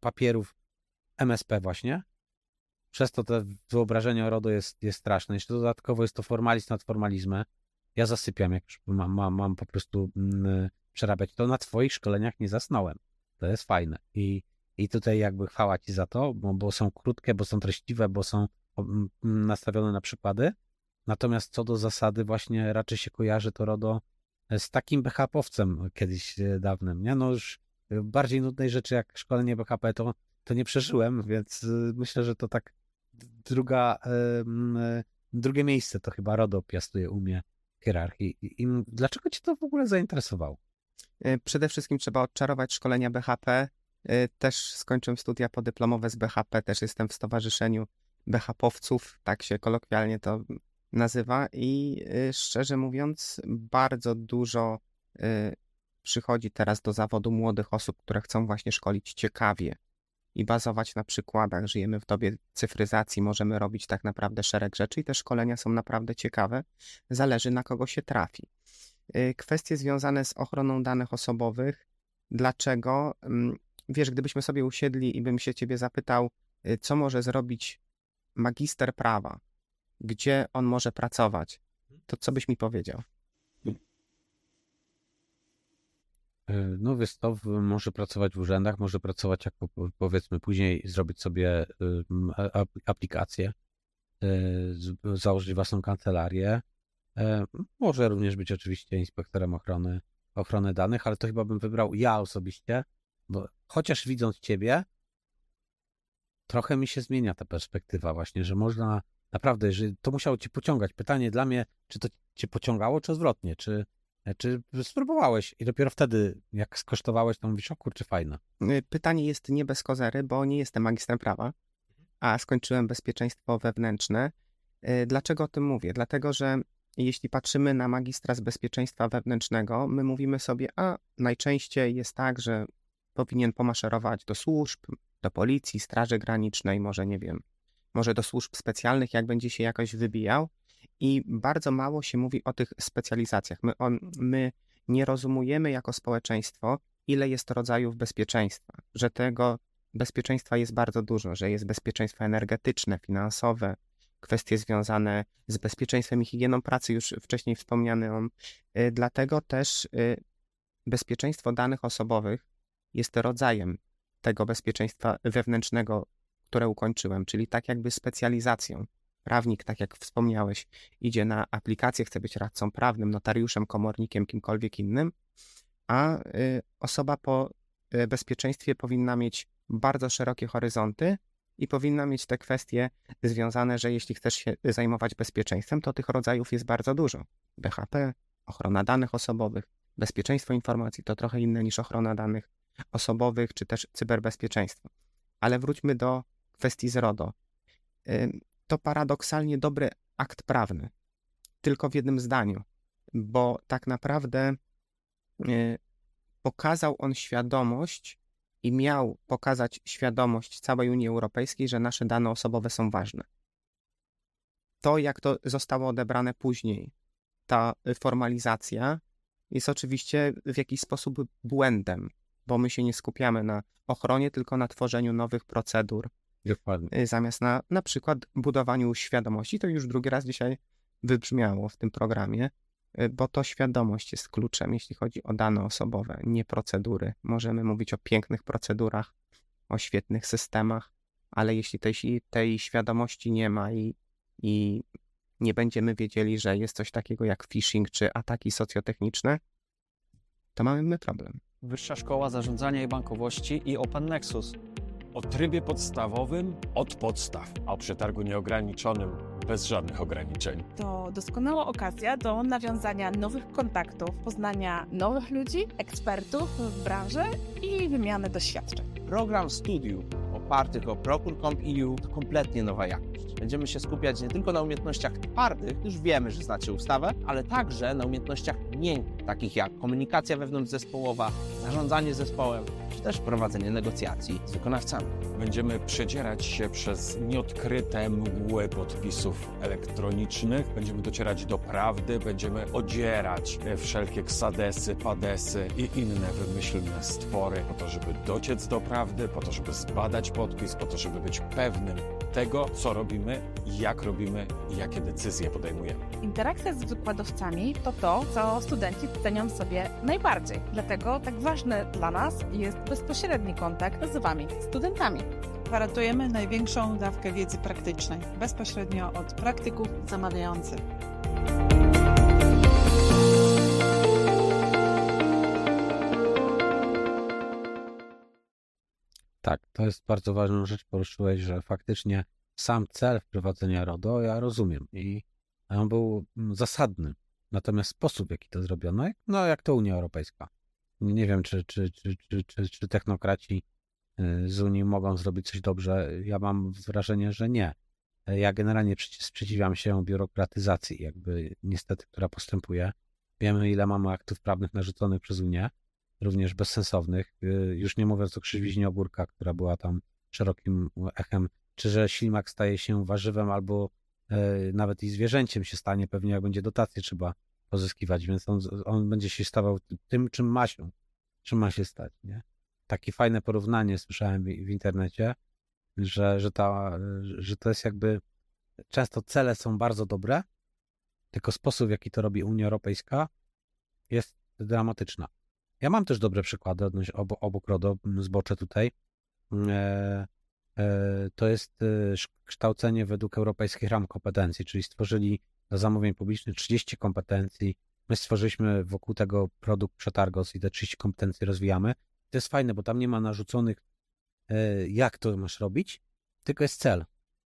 [0.00, 0.56] papierów
[1.18, 2.02] MSP właśnie.
[2.90, 5.34] Przez to to wyobrażenie o RODO jest, jest straszne.
[5.34, 7.44] Jeszcze dodatkowo jest to formalizm nad formalizmem
[7.96, 11.34] ja zasypiam, jak już mam, mam, mam po prostu mm, przerabiać.
[11.34, 12.96] To na twoich szkoleniach nie zasnąłem.
[13.38, 13.96] To jest fajne.
[14.14, 14.42] I,
[14.76, 18.22] i tutaj jakby chwała ci za to, bo, bo są krótkie, bo są treściwe, bo
[18.22, 18.46] są
[19.22, 20.52] nastawione na przykłady.
[21.06, 24.00] Natomiast co do zasady, właśnie raczej się kojarzy to RODO
[24.58, 27.14] z takim BHP-owcem kiedyś e, dawnym, nie?
[27.14, 32.24] No już bardziej nudnej rzeczy jak szkolenie BHP to, to nie przeżyłem, więc e, myślę,
[32.24, 32.74] że to tak
[33.44, 37.42] druga, e, drugie miejsce to chyba RODO piastuje u mnie
[37.84, 38.36] hierarchii.
[38.42, 40.56] I dlaczego cię to w ogóle zainteresowało?
[41.20, 43.68] E, przede wszystkim trzeba odczarować szkolenia BHP.
[44.04, 47.86] E, też skończyłem studia podyplomowe z BHP, też jestem w stowarzyszeniu
[48.26, 50.40] BHP-owców, tak się kolokwialnie to
[50.92, 54.78] nazywa i e, szczerze mówiąc bardzo dużo
[56.02, 59.76] przychodzi teraz do zawodu młodych osób, które chcą właśnie szkolić ciekawie,
[60.34, 61.66] i bazować na przykładach.
[61.66, 66.14] Żyjemy w dobie cyfryzacji, możemy robić tak naprawdę szereg rzeczy i te szkolenia są naprawdę
[66.14, 66.64] ciekawe.
[67.10, 68.48] Zależy na kogo się trafi.
[69.16, 71.86] Y, kwestie związane z ochroną danych osobowych.
[72.30, 73.14] Dlaczego?
[73.22, 73.56] Mm,
[73.88, 76.30] wiesz, gdybyśmy sobie usiedli i bym się ciebie zapytał,
[76.66, 77.80] y, co może zrobić
[78.34, 79.40] magister prawa,
[80.00, 81.60] gdzie on może pracować,
[82.06, 83.02] to co byś mi powiedział?
[86.78, 91.66] No wiesz to może pracować w urzędach, może pracować jako powiedzmy później zrobić sobie
[92.86, 93.52] aplikację,
[95.14, 96.62] założyć własną kancelarię.
[97.80, 100.00] Może również być oczywiście inspektorem ochrony,
[100.34, 102.84] ochrony danych, ale to chyba bym wybrał ja osobiście,
[103.28, 104.84] bo chociaż widząc ciebie,
[106.46, 110.92] trochę mi się zmienia ta perspektywa właśnie, że można naprawdę, że to musiało cię pociągać.
[110.92, 113.86] Pytanie dla mnie, czy to cię pociągało, czy odwrotnie, czy,
[114.36, 118.38] czy spróbowałeś i dopiero wtedy, jak skosztowałeś, to mówisz, o kurczę, fajne.
[118.62, 121.52] Y, pytanie jest nie bez kozery, bo nie jestem magistrem prawa,
[122.20, 124.32] a skończyłem bezpieczeństwo wewnętrzne.
[124.88, 125.92] Y, dlaczego o tym mówię?
[125.92, 126.58] Dlatego, że
[126.96, 132.66] jeśli patrzymy na magistra z bezpieczeństwa wewnętrznego, my mówimy sobie, a najczęściej jest tak, że
[133.14, 134.80] powinien pomaszerować do służb,
[135.22, 137.40] do policji, straży granicznej, może nie wiem,
[137.94, 140.48] może do służb specjalnych, jak będzie się jakoś wybijał.
[141.00, 143.62] I bardzo mało się mówi o tych specjalizacjach.
[143.62, 144.52] My, on, my
[144.88, 149.58] nie rozumiemy jako społeczeństwo, ile jest rodzajów bezpieczeństwa, że tego
[149.94, 153.76] bezpieczeństwa jest bardzo dużo, że jest bezpieczeństwo energetyczne, finansowe,
[154.20, 158.28] kwestie związane z bezpieczeństwem i higieną pracy, już wcześniej wspomniany on.
[158.78, 160.24] Y, dlatego też y,
[160.86, 162.46] bezpieczeństwo danych osobowych
[162.94, 163.78] jest rodzajem
[164.20, 166.06] tego bezpieczeństwa wewnętrznego,
[166.42, 168.86] które ukończyłem, czyli tak jakby specjalizacją.
[169.24, 170.66] Prawnik, tak jak wspomniałeś,
[171.00, 175.12] idzie na aplikację, chce być radcą prawnym, notariuszem, komornikiem, kimkolwiek innym,
[175.88, 177.50] a y, osoba po
[177.94, 181.18] y, bezpieczeństwie powinna mieć bardzo szerokie horyzonty
[181.58, 182.90] i powinna mieć te kwestie
[183.22, 187.24] związane, że jeśli chcesz się zajmować bezpieczeństwem, to tych rodzajów jest bardzo dużo.
[187.58, 188.14] BHP,
[188.46, 189.64] ochrona danych osobowych,
[189.98, 192.50] bezpieczeństwo informacji to trochę inne niż ochrona danych
[192.92, 194.88] osobowych czy też cyberbezpieczeństwo.
[195.40, 197.32] Ale wróćmy do kwestii z RODO.
[198.70, 200.88] To paradoksalnie dobry akt prawny,
[201.60, 202.62] tylko w jednym zdaniu,
[203.14, 204.54] bo tak naprawdę
[205.48, 205.78] y,
[206.42, 208.18] pokazał on świadomość
[208.62, 213.24] i miał pokazać świadomość całej Unii Europejskiej, że nasze dane osobowe są ważne.
[214.80, 216.92] To, jak to zostało odebrane później,
[217.46, 219.00] ta formalizacja,
[219.50, 222.10] jest oczywiście w jakiś sposób błędem,
[222.46, 226.10] bo my się nie skupiamy na ochronie, tylko na tworzeniu nowych procedur.
[226.44, 226.98] Dokładnie.
[226.98, 229.58] Y, zamiast na na przykład budowaniu świadomości.
[229.58, 230.58] To już drugi raz dzisiaj
[231.02, 232.50] wybrzmiało w tym programie,
[233.00, 237.12] y, bo to świadomość jest kluczem, jeśli chodzi o dane osobowe, nie procedury.
[237.22, 239.14] Możemy mówić o pięknych procedurach,
[239.68, 240.92] o świetnych systemach,
[241.30, 241.94] ale jeśli tej,
[242.30, 243.94] tej świadomości nie ma i,
[244.42, 244.82] i
[245.40, 249.38] nie będziemy wiedzieli, że jest coś takiego jak phishing czy ataki socjotechniczne,
[250.54, 251.40] to mamy problem.
[251.62, 254.52] Wyższa Szkoła Zarządzania i Bankowości i Open Nexus.
[255.20, 259.10] O trybie podstawowym od podstaw, a o przetargu nieograniczonym
[259.48, 260.64] bez żadnych ograniczeń.
[260.76, 267.22] To doskonała okazja do nawiązania nowych kontaktów, poznania nowych ludzi, ekspertów w branży
[267.62, 268.86] i wymiany doświadczeń.
[269.06, 270.04] Program studiów
[270.34, 273.34] opartych o Procure.com.eu to kompletnie nowa jakość.
[273.40, 277.94] Będziemy się skupiać nie tylko na umiejętnościach twardych, już wiemy, że znacie ustawę, ale także
[277.94, 281.30] na umiejętnościach miękkich, takich jak komunikacja wewnątrzzespołowa,
[281.62, 282.64] zarządzanie zespołem,
[283.00, 285.06] czy też prowadzenie negocjacji z wykonawcami.
[285.38, 294.22] Będziemy przedzierać się przez nieodkryte mgły podpisów elektronicznych, będziemy docierać do prawdy, będziemy odzierać wszelkie
[294.22, 299.72] ksadesy, padesy i inne wymyślne stwory po to, żeby dociec do prawdy, po to, żeby
[299.72, 301.96] zbadać podpis, po to, żeby być pewnym
[302.32, 306.00] tego, co robimy, jak robimy i jakie decyzje podejmujemy.
[306.22, 310.60] Interakcja z wykładowcami to to, co studenci cenią sobie najbardziej.
[310.72, 315.20] Dlatego tak ważny dla nas jest bezpośredni kontakt z Wami, studentami.
[315.64, 320.78] Gwarantujemy największą dawkę wiedzy praktycznej, bezpośrednio od praktyków zamawiających.
[329.40, 332.24] Tak, to jest bardzo ważną rzecz, poruszyłeś, że faktycznie
[332.56, 335.22] sam cel wprowadzenia RODO ja rozumiem i
[335.68, 337.14] on był mm, zasadny.
[337.52, 340.48] Natomiast sposób, w jaki to zrobiono, no jak to Unia Europejska.
[341.00, 343.62] Nie wiem, czy, czy, czy, czy, czy, czy technokraci
[344.20, 346.10] y, z Unii mogą zrobić coś dobrze.
[346.24, 347.74] Ja mam wrażenie, że nie.
[348.26, 352.92] Ja generalnie sprzeciwiam się biurokratyzacji, jakby niestety, która postępuje.
[353.40, 355.70] Wiemy, ile mamy aktów prawnych narzuconych przez Unię,
[356.20, 357.32] również bezsensownych.
[357.42, 362.50] Y, już nie mówiąc o krzywiźnie ogórka, która była tam szerokim echem, czy że ślimak
[362.50, 363.90] staje się warzywem albo
[364.32, 364.36] y,
[364.74, 367.34] nawet i zwierzęciem się stanie, pewnie jak będzie dotacje trzeba
[367.70, 369.78] pozyskiwać, więc on, on będzie się stawał
[370.08, 370.90] tym, czym ma się,
[371.42, 372.42] czym ma się stać, nie?
[372.86, 375.34] Takie fajne porównanie słyszałem w, w internecie,
[375.96, 376.98] że, że, ta,
[377.38, 378.20] że to jest jakby
[378.88, 380.42] często cele są bardzo dobre,
[381.30, 383.28] tylko sposób, w jaki to robi Unia Europejska,
[384.10, 385.26] jest dramatyczna.
[385.80, 388.90] Ja mam też dobre przykłady odnośnie, obok, RODO, zbocze tutaj.
[389.68, 390.26] E,
[391.34, 391.86] to jest e,
[392.44, 397.76] kształcenie według europejskich ram kompetencji, czyli stworzyli dla zamówień publicznych 30 kompetencji.
[398.08, 401.94] My stworzyliśmy wokół tego produkt Przetargos i te 30 kompetencji rozwijamy.
[402.30, 403.82] To jest fajne, bo tam nie ma narzuconych,
[404.48, 406.02] e, jak to masz robić,
[406.44, 407.04] tylko jest cel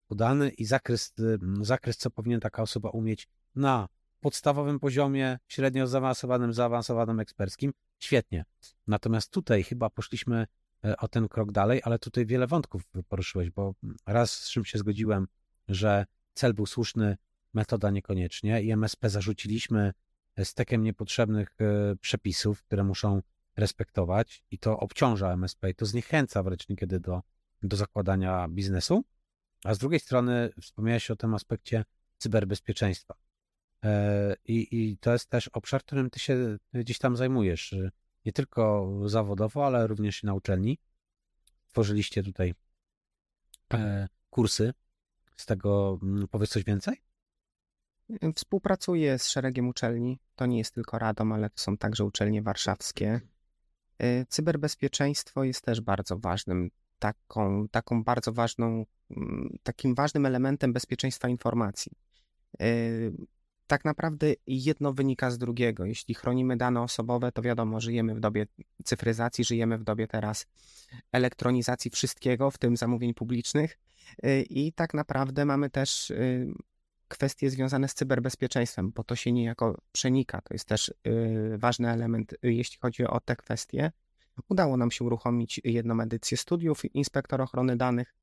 [0.06, 1.14] podany i zakres,
[1.62, 3.88] zakres, co powinien taka osoba umieć na
[4.20, 7.72] podstawowym poziomie, średnio zaawansowanym, zaawansowanym eksperckim.
[7.98, 8.44] Świetnie.
[8.86, 10.46] Natomiast tutaj chyba poszliśmy e,
[10.98, 13.74] o ten krok dalej, ale tutaj wiele wątków poruszyłeś, bo
[14.06, 15.28] raz z czym się zgodziłem,
[15.68, 17.16] że cel był słuszny,
[17.54, 19.92] metoda niekoniecznie i MSP zarzuciliśmy
[20.44, 23.22] stekiem niepotrzebnych e, przepisów, które muszą
[23.56, 27.22] respektować i to obciąża MSP i to zniechęca wręcz niekiedy do,
[27.62, 29.04] do zakładania biznesu.
[29.64, 31.84] A z drugiej strony wspomniałeś o tym aspekcie
[32.18, 33.14] cyberbezpieczeństwa.
[33.84, 37.74] E, I, I to jest też obszar, którym ty się gdzieś tam zajmujesz.
[38.24, 40.78] Nie tylko zawodowo, ale również na uczelni.
[41.68, 42.54] Tworzyliście tutaj
[43.74, 44.72] e, kursy.
[45.36, 47.02] Z tego mm, powiedz coś więcej?
[48.34, 50.18] Współpracuję z szeregiem uczelni.
[50.34, 53.20] To nie jest tylko Radom, ale to są także uczelnie warszawskie.
[53.98, 61.28] E, cyberbezpieczeństwo jest też bardzo ważnym, taką, taką bardzo ważną, mm, takim ważnym elementem bezpieczeństwa
[61.28, 61.92] informacji.
[63.72, 65.84] Tak naprawdę jedno wynika z drugiego.
[65.84, 68.46] Jeśli chronimy dane osobowe, to wiadomo, żyjemy w dobie
[68.84, 70.46] cyfryzacji, żyjemy w dobie teraz
[71.12, 73.78] elektronizacji wszystkiego, w tym zamówień publicznych.
[74.22, 76.12] E, I tak naprawdę mamy też
[77.08, 80.40] kwestie związane z cyberbezpieczeństwem, bo to się niejako przenika.
[80.40, 80.94] To jest też y,
[81.58, 83.92] ważny element, y, jeśli chodzi o te kwestie.
[84.48, 88.14] Udało nam się uruchomić jedną edycję studiów Inspektor Ochrony Danych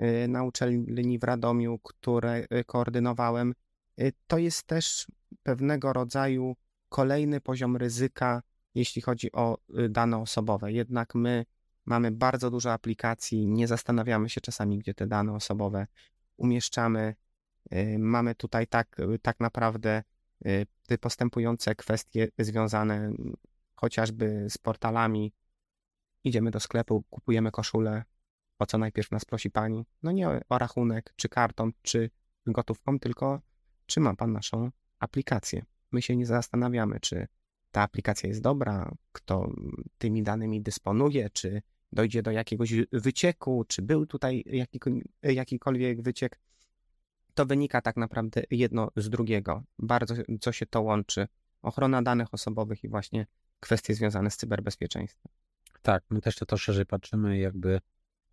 [0.00, 3.54] y, na uczelni w Radomiu, które koordynowałem.
[4.26, 5.06] To jest też
[5.42, 6.56] pewnego rodzaju
[6.88, 8.42] kolejny poziom ryzyka,
[8.74, 10.72] jeśli chodzi o dane osobowe.
[10.72, 11.44] Jednak my
[11.86, 15.86] mamy bardzo dużo aplikacji, nie zastanawiamy się czasami, gdzie te dane osobowe
[16.36, 17.14] umieszczamy.
[17.72, 20.02] Y, mamy tutaj tak, y, tak naprawdę
[20.46, 23.12] y, te postępujące kwestie związane
[23.76, 25.32] chociażby z portalami.
[26.24, 28.04] Idziemy do sklepu, kupujemy koszulę.
[28.58, 29.86] O co najpierw nas prosi pani?
[30.02, 32.10] No nie o rachunek, czy kartą, czy
[32.46, 33.40] gotówką, tylko
[33.86, 35.64] czy ma pan naszą aplikację.
[35.92, 37.26] My się nie zastanawiamy, czy
[37.70, 39.52] ta aplikacja jest dobra, kto
[39.98, 44.44] tymi danymi dysponuje, czy dojdzie do jakiegoś wycieku, czy był tutaj
[45.22, 46.38] jakikolwiek wyciek
[47.36, 49.62] to wynika tak naprawdę jedno z drugiego.
[49.78, 51.28] Bardzo co się to łączy.
[51.62, 53.26] Ochrona danych osobowych i właśnie
[53.60, 55.32] kwestie związane z cyberbezpieczeństwem.
[55.82, 57.80] Tak, my też to, to szerzej patrzymy, jakby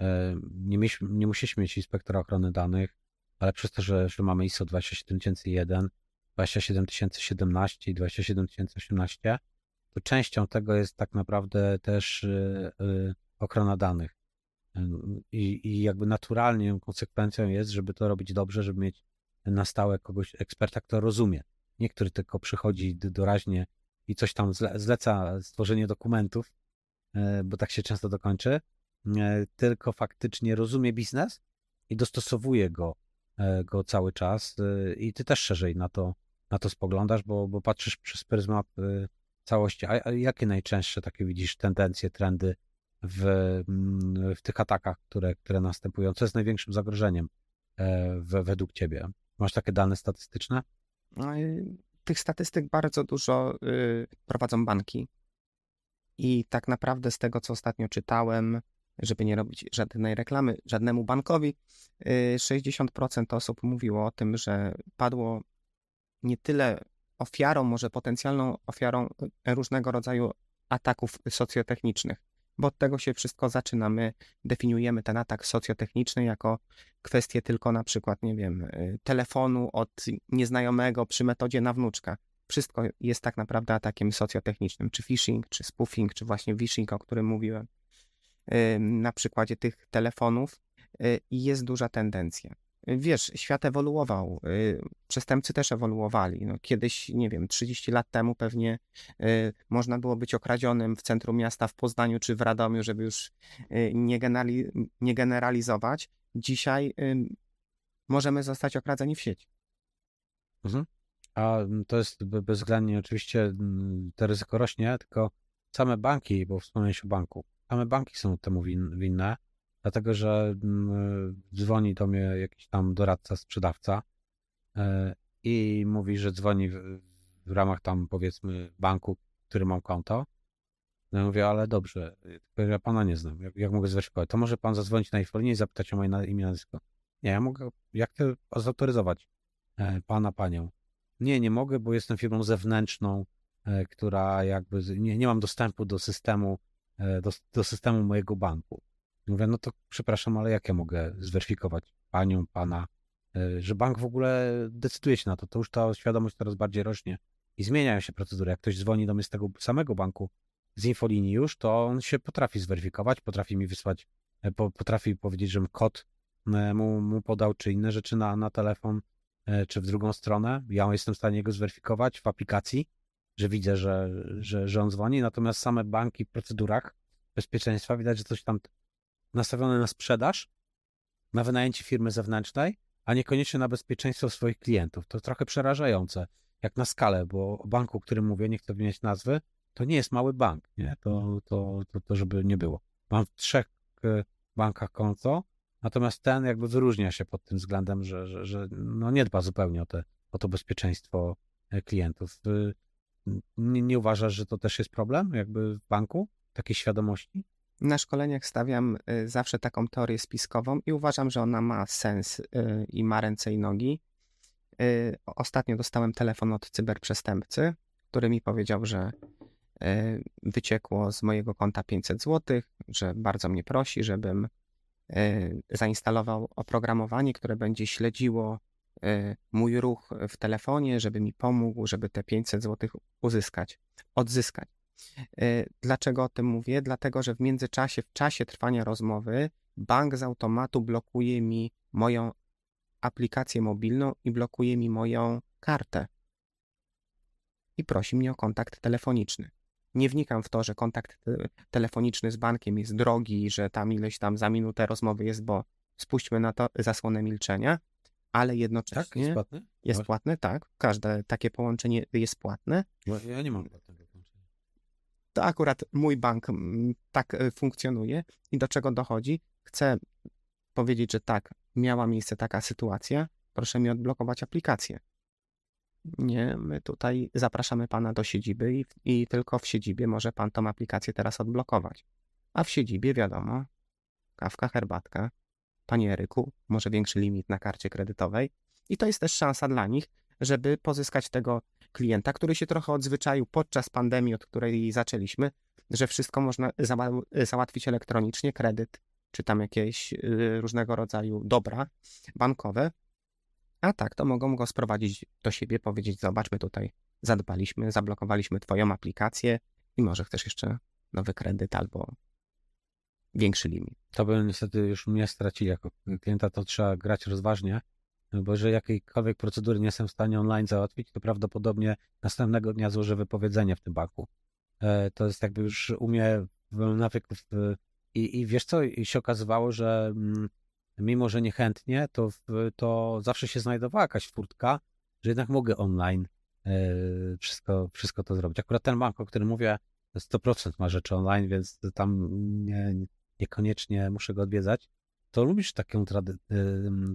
[0.02, 2.96] e, nie, mieliśmy, nie musieliśmy mieć inspektora ochrony danych,
[3.44, 5.90] ale przez to, że, że mamy ISO 27001,
[6.36, 9.40] 27017 i 27018,
[9.94, 14.16] to częścią tego jest tak naprawdę też e, e, ochrona danych.
[15.32, 19.04] I, I jakby naturalnie konsekwencją jest, żeby to robić dobrze, żeby mieć
[19.46, 21.44] na stałe kogoś, eksperta, kto rozumie.
[21.80, 23.66] Niektóry tylko przychodzi doraźnie
[24.08, 26.54] i coś tam zleca stworzenie dokumentów,
[27.14, 28.60] e, bo tak się często dokończy,
[29.18, 31.42] e, tylko faktycznie rozumie biznes
[31.90, 33.03] i dostosowuje go,
[33.66, 34.56] go cały czas.
[34.98, 36.16] I ty też szerzej na to,
[36.52, 38.68] na to spoglądasz, bo, bo patrzysz przez pryzmat
[39.44, 39.86] całości.
[39.86, 42.56] A jakie najczęstsze takie widzisz tendencje, trendy
[43.04, 46.14] w, mm, w tych atakach, które, które następują?
[46.14, 47.30] Co jest największym zagrożeniem
[47.78, 49.08] e, w, według Ciebie?
[49.38, 50.64] Masz takie dane statystyczne?
[51.16, 51.34] No
[52.04, 55.08] tych statystyk bardzo dużo y, prowadzą banki.
[56.18, 58.62] I tak naprawdę z tego, co ostatnio czytałem,
[59.00, 61.56] żeby nie robić żadnej reklamy żadnemu bankowi,
[62.06, 65.42] 60% y, osób mówiło o tym, że padło
[66.24, 66.80] nie tyle
[67.20, 69.10] ofiarą, może potencjalną ofiarą
[69.46, 70.32] różnego rodzaju
[70.70, 72.18] ataków socjotechnicznych
[72.58, 73.90] bo od tego się wszystko zaczyna.
[73.90, 74.14] My
[74.46, 76.60] definiujemy ten atak socjotechniczny jako
[77.02, 82.18] kwestię tylko na przykład, nie wiem, y, telefonu od nieznajomego przy metodzie na wnuczka.
[82.48, 87.26] Wszystko jest tak naprawdę atakiem socjotechnicznym, czy phishing, czy spoofing, czy właśnie phishing, o którym
[87.26, 87.68] mówiłem
[88.80, 90.60] na przykładzie tych telefonów
[91.02, 92.56] y, i jest duża tendencja
[92.88, 96.46] wiesz, świat ewoluował, y, przestępcy też ewoluowali.
[96.46, 98.80] No, kiedyś, nie wiem, 30 lat temu pewnie
[99.22, 103.32] y, można było być okradzionym w centrum miasta w Poznaniu czy w Radomiu, żeby już
[103.94, 104.66] nie, generali,
[105.02, 106.10] nie generalizować.
[106.36, 106.94] Dzisiaj
[108.10, 109.48] możemy zostać okradzeni w sieci.
[110.64, 110.86] Mhm.
[111.36, 113.54] A to jest bezwzględnie oczywiście
[114.16, 115.32] to ryzyko rośnie, tylko
[115.76, 118.64] same banki, bo wspomniałeś o banku, same banki są temu
[118.98, 119.38] winne
[119.84, 124.04] dlatego że mm, dzwoni do mnie jakiś tam doradca, sprzedawca
[124.76, 127.02] e, i mówi, że dzwoni w,
[127.48, 129.18] ramach tam powiedzmy banku,
[129.50, 130.26] który mam konto
[131.12, 132.16] No ja mówię, ale dobrze,
[132.58, 134.30] ja pana nie znam, jak, jak mogę zweryfikować?
[134.30, 136.80] To może pan zadzwonić na infolinię i zapytać o moje na, imię, nazwisko.
[137.24, 139.28] Nie, ja mogę, jak chcę zautoryzować
[139.78, 140.70] e, pana, panią?
[141.20, 143.26] Nie, nie mogę, bo jestem firmą zewnętrzną,
[143.66, 146.73] e, która jakby, nie, nie mam dostępu do systemu, e,
[147.22, 148.82] do, do systemu mojego banku.
[149.28, 152.88] Mówię, no to przepraszam, ale jak ja mogę zweryfikować panią, pana,
[153.36, 156.84] e, że bank w ogóle decyduje się na to, to już ta świadomość coraz bardziej
[156.84, 157.18] rośnie
[157.58, 158.50] i zmieniają się procedury.
[158.50, 160.30] Jak ktoś dzwoni do mnie z tego samego banku,
[160.76, 164.08] z infolinii już, to on się potrafi zweryfikować, potrafi mi wysłać,
[164.42, 166.06] e, potrafi powiedzieć, żebym kod
[166.54, 169.02] e, mu, mu podał, czy inne rzeczy na, na telefon,
[169.68, 170.64] czy w drugą stronę.
[170.70, 172.88] Ja jestem w stanie go zweryfikować w aplikacji,
[173.38, 176.96] że widzę, że, że, że on dzwoni, natomiast same banki w procedurach
[177.36, 178.60] bezpieczeństwa widać, że coś tam
[179.34, 180.50] nastawione na sprzedaż,
[181.34, 185.08] na wynajęcie firmy zewnętrznej, a niekoniecznie na bezpieczeństwo swoich klientów.
[185.08, 186.28] To trochę przerażające,
[186.62, 189.42] jak na skalę, bo o banku, o którym mówię, nie chcę wymieniać nazwy,
[189.74, 190.96] to nie jest mały bank, nie?
[191.00, 192.82] To, to, to, to żeby nie było.
[193.10, 193.66] Mam w trzech
[194.04, 194.24] e,
[194.56, 195.44] bankach konto,
[195.82, 199.82] natomiast ten jakby wyróżnia się pod tym względem, że, że, że no nie dba zupełnie
[199.82, 201.36] o, te, o to bezpieczeństwo
[201.70, 202.40] e, klientów.
[203.58, 207.44] Nie, nie uważasz, że to też jest problem jakby w banku, takiej świadomości?
[207.82, 212.46] Na szkoleniach stawiam y, zawsze taką teorię spiskową i uważam, że ona ma sens y,
[212.90, 214.00] i ma ręce i nogi.
[214.82, 217.74] Y, ostatnio dostałem telefon od cyberprzestępcy,
[218.08, 219.12] który mi powiedział, że
[220.44, 224.48] wyciekło z mojego konta 500 zł, że bardzo mnie prosi, żebym
[225.70, 228.60] zainstalował oprogramowanie, które będzie śledziło
[229.52, 232.90] mój ruch w telefonie, żeby mi pomógł, żeby te 500 zł
[233.22, 233.80] uzyskać,
[234.16, 234.70] odzyskać.
[235.38, 236.82] E, dlaczego o tym mówię?
[236.82, 242.32] Dlatego, że w międzyczasie, w czasie trwania rozmowy, bank z automatu blokuje mi moją
[243.02, 246.08] aplikację mobilną i blokuje mi moją kartę.
[247.78, 249.50] I prosi mnie o kontakt telefoniczny.
[249.96, 251.20] Nie wnikam w to, że kontakt
[251.72, 255.64] telefoniczny z bankiem jest drogi, że tam ileś tam za minutę rozmowy jest, bo
[255.98, 257.80] spuśćmy na to zasłonę milczenia,
[258.34, 259.04] ale jednocześnie.
[259.04, 259.62] Tak, jest płatne?
[259.84, 260.66] Jest płatne, tak.
[260.78, 262.84] Każde takie połączenie jest płatne.
[263.28, 264.04] Ja nie mam płatnego
[265.34, 269.42] to akurat mój bank mm, tak e, funkcjonuje i do czego dochodzi?
[269.64, 269.98] Chcę
[270.74, 275.00] powiedzieć, że tak, miała miejsce taka sytuacja, proszę mi odblokować aplikację.
[276.18, 280.68] Nie, my tutaj zapraszamy pana do siedziby i, i tylko w siedzibie może pan tą
[280.68, 282.06] aplikację teraz odblokować.
[282.54, 283.66] A w siedzibie wiadomo,
[284.36, 285.32] kawka, herbatka,
[285.86, 288.50] panie Eryku, może większy limit na karcie kredytowej.
[288.90, 290.06] I to jest też szansa dla nich,
[290.42, 295.52] żeby pozyskać tego klienta, który się trochę odzwyczaił podczas pandemii, od której zaczęliśmy,
[295.90, 296.72] że wszystko można
[297.32, 301.88] załatwić elektronicznie, kredyt, czy tam jakieś y, różnego rodzaju dobra
[302.36, 302.92] bankowe.
[303.82, 306.92] A tak, to mogą go sprowadzić do siebie, powiedzieć: Zobaczmy tutaj,
[307.22, 309.60] zadbaliśmy, zablokowaliśmy Twoją aplikację
[309.98, 310.78] i może chcesz jeszcze
[311.14, 312.14] nowy kredyt albo
[313.36, 313.96] większy limit.
[314.12, 315.92] To by niestety już mnie stracili jako
[316.22, 317.82] klienta, to trzeba grać rozważnie
[318.42, 323.16] bo jeżeli jakiejkolwiek procedury nie jestem w stanie online załatwić, to prawdopodobnie następnego dnia złożę
[323.16, 324.28] wypowiedzenie w tym banku.
[324.82, 326.46] E, to jest jakby już u mnie
[326.96, 327.46] nawyków.
[328.14, 330.50] I, I wiesz co, i się okazywało, że mm,
[330.98, 332.30] mimo, że niechętnie, to,
[332.76, 334.80] to zawsze się znajdowała jakaś furtka,
[335.24, 336.28] że jednak mogę online
[336.66, 336.72] e,
[337.40, 338.60] wszystko, wszystko to zrobić.
[338.60, 339.78] Akurat ten bank, o którym mówię,
[340.16, 342.30] 100% ma rzeczy online, więc tam
[342.66, 342.96] nie,
[343.44, 344.90] niekoniecznie muszę go odwiedzać.
[345.32, 346.38] To lubisz taką trady,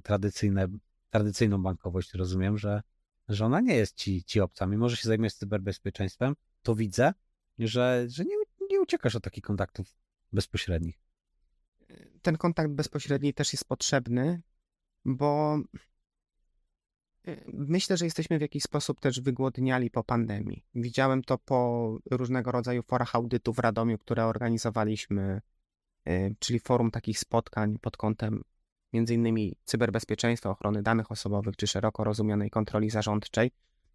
[0.03, 0.69] tradycyjne
[1.11, 2.83] tradycyjną bankowość, rozumiem, że,
[3.29, 4.67] że ona nie jest ci, ci obca.
[4.67, 7.13] Mimo, że się zajmujesz cyberbezpieczeństwem, to widzę,
[7.59, 8.37] że, że nie,
[8.71, 9.95] nie uciekasz od takich kontaktów
[10.33, 10.99] bezpośrednich.
[12.23, 14.43] Ten kontakt bezpośredni też jest potrzebny,
[15.05, 15.59] bo
[17.29, 20.65] y, myślę, że jesteśmy w jakiś sposób też wygłodniali po pandemii.
[20.75, 25.41] Widziałem to po różnego rodzaju forach audytu w Radomiu, które organizowaliśmy,
[26.39, 28.43] czyli forum takich spotkań pod kątem
[28.93, 33.51] innymi cyberbezpieczeństwa, ochrony danych osobowych czy szeroko rozumianej kontroli zarządczej,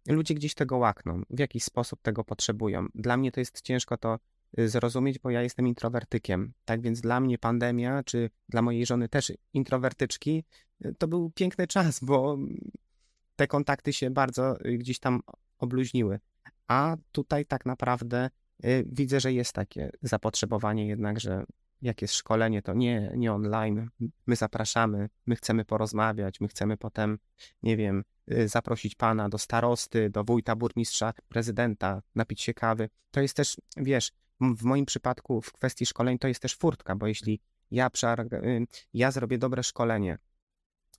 [0.08, 2.86] ludzie gdzieś tego łakną, w jakiś sposób tego potrzebują.
[2.94, 4.18] Dla mnie to jest ciężko to
[4.58, 6.52] y, zrozumieć, bo ja jestem introwertykiem.
[6.64, 10.44] Tak więc dla mnie pandemia, czy dla mojej żony też introwertyczki,
[10.84, 12.38] y, to był piękny czas, bo
[13.36, 15.20] te kontakty się bardzo y, gdzieś tam
[15.58, 16.20] obluźniły.
[16.68, 18.30] A tutaj tak naprawdę
[18.86, 21.44] widzę, że jest takie zapotrzebowanie jednak, że
[21.84, 23.88] jak jest szkolenie, to nie, nie online.
[24.26, 27.18] My zapraszamy, my chcemy porozmawiać, my chcemy potem,
[27.62, 32.88] nie wiem, y, zaprosić pana do starosty, do wójta, burmistrza, prezydenta, napić się kawy.
[33.10, 37.06] To jest też, wiesz, w moim przypadku w kwestii szkoleń to jest też furtka, bo
[37.06, 37.90] jeśli ja,
[38.32, 40.18] y, ja zrobię dobre szkolenie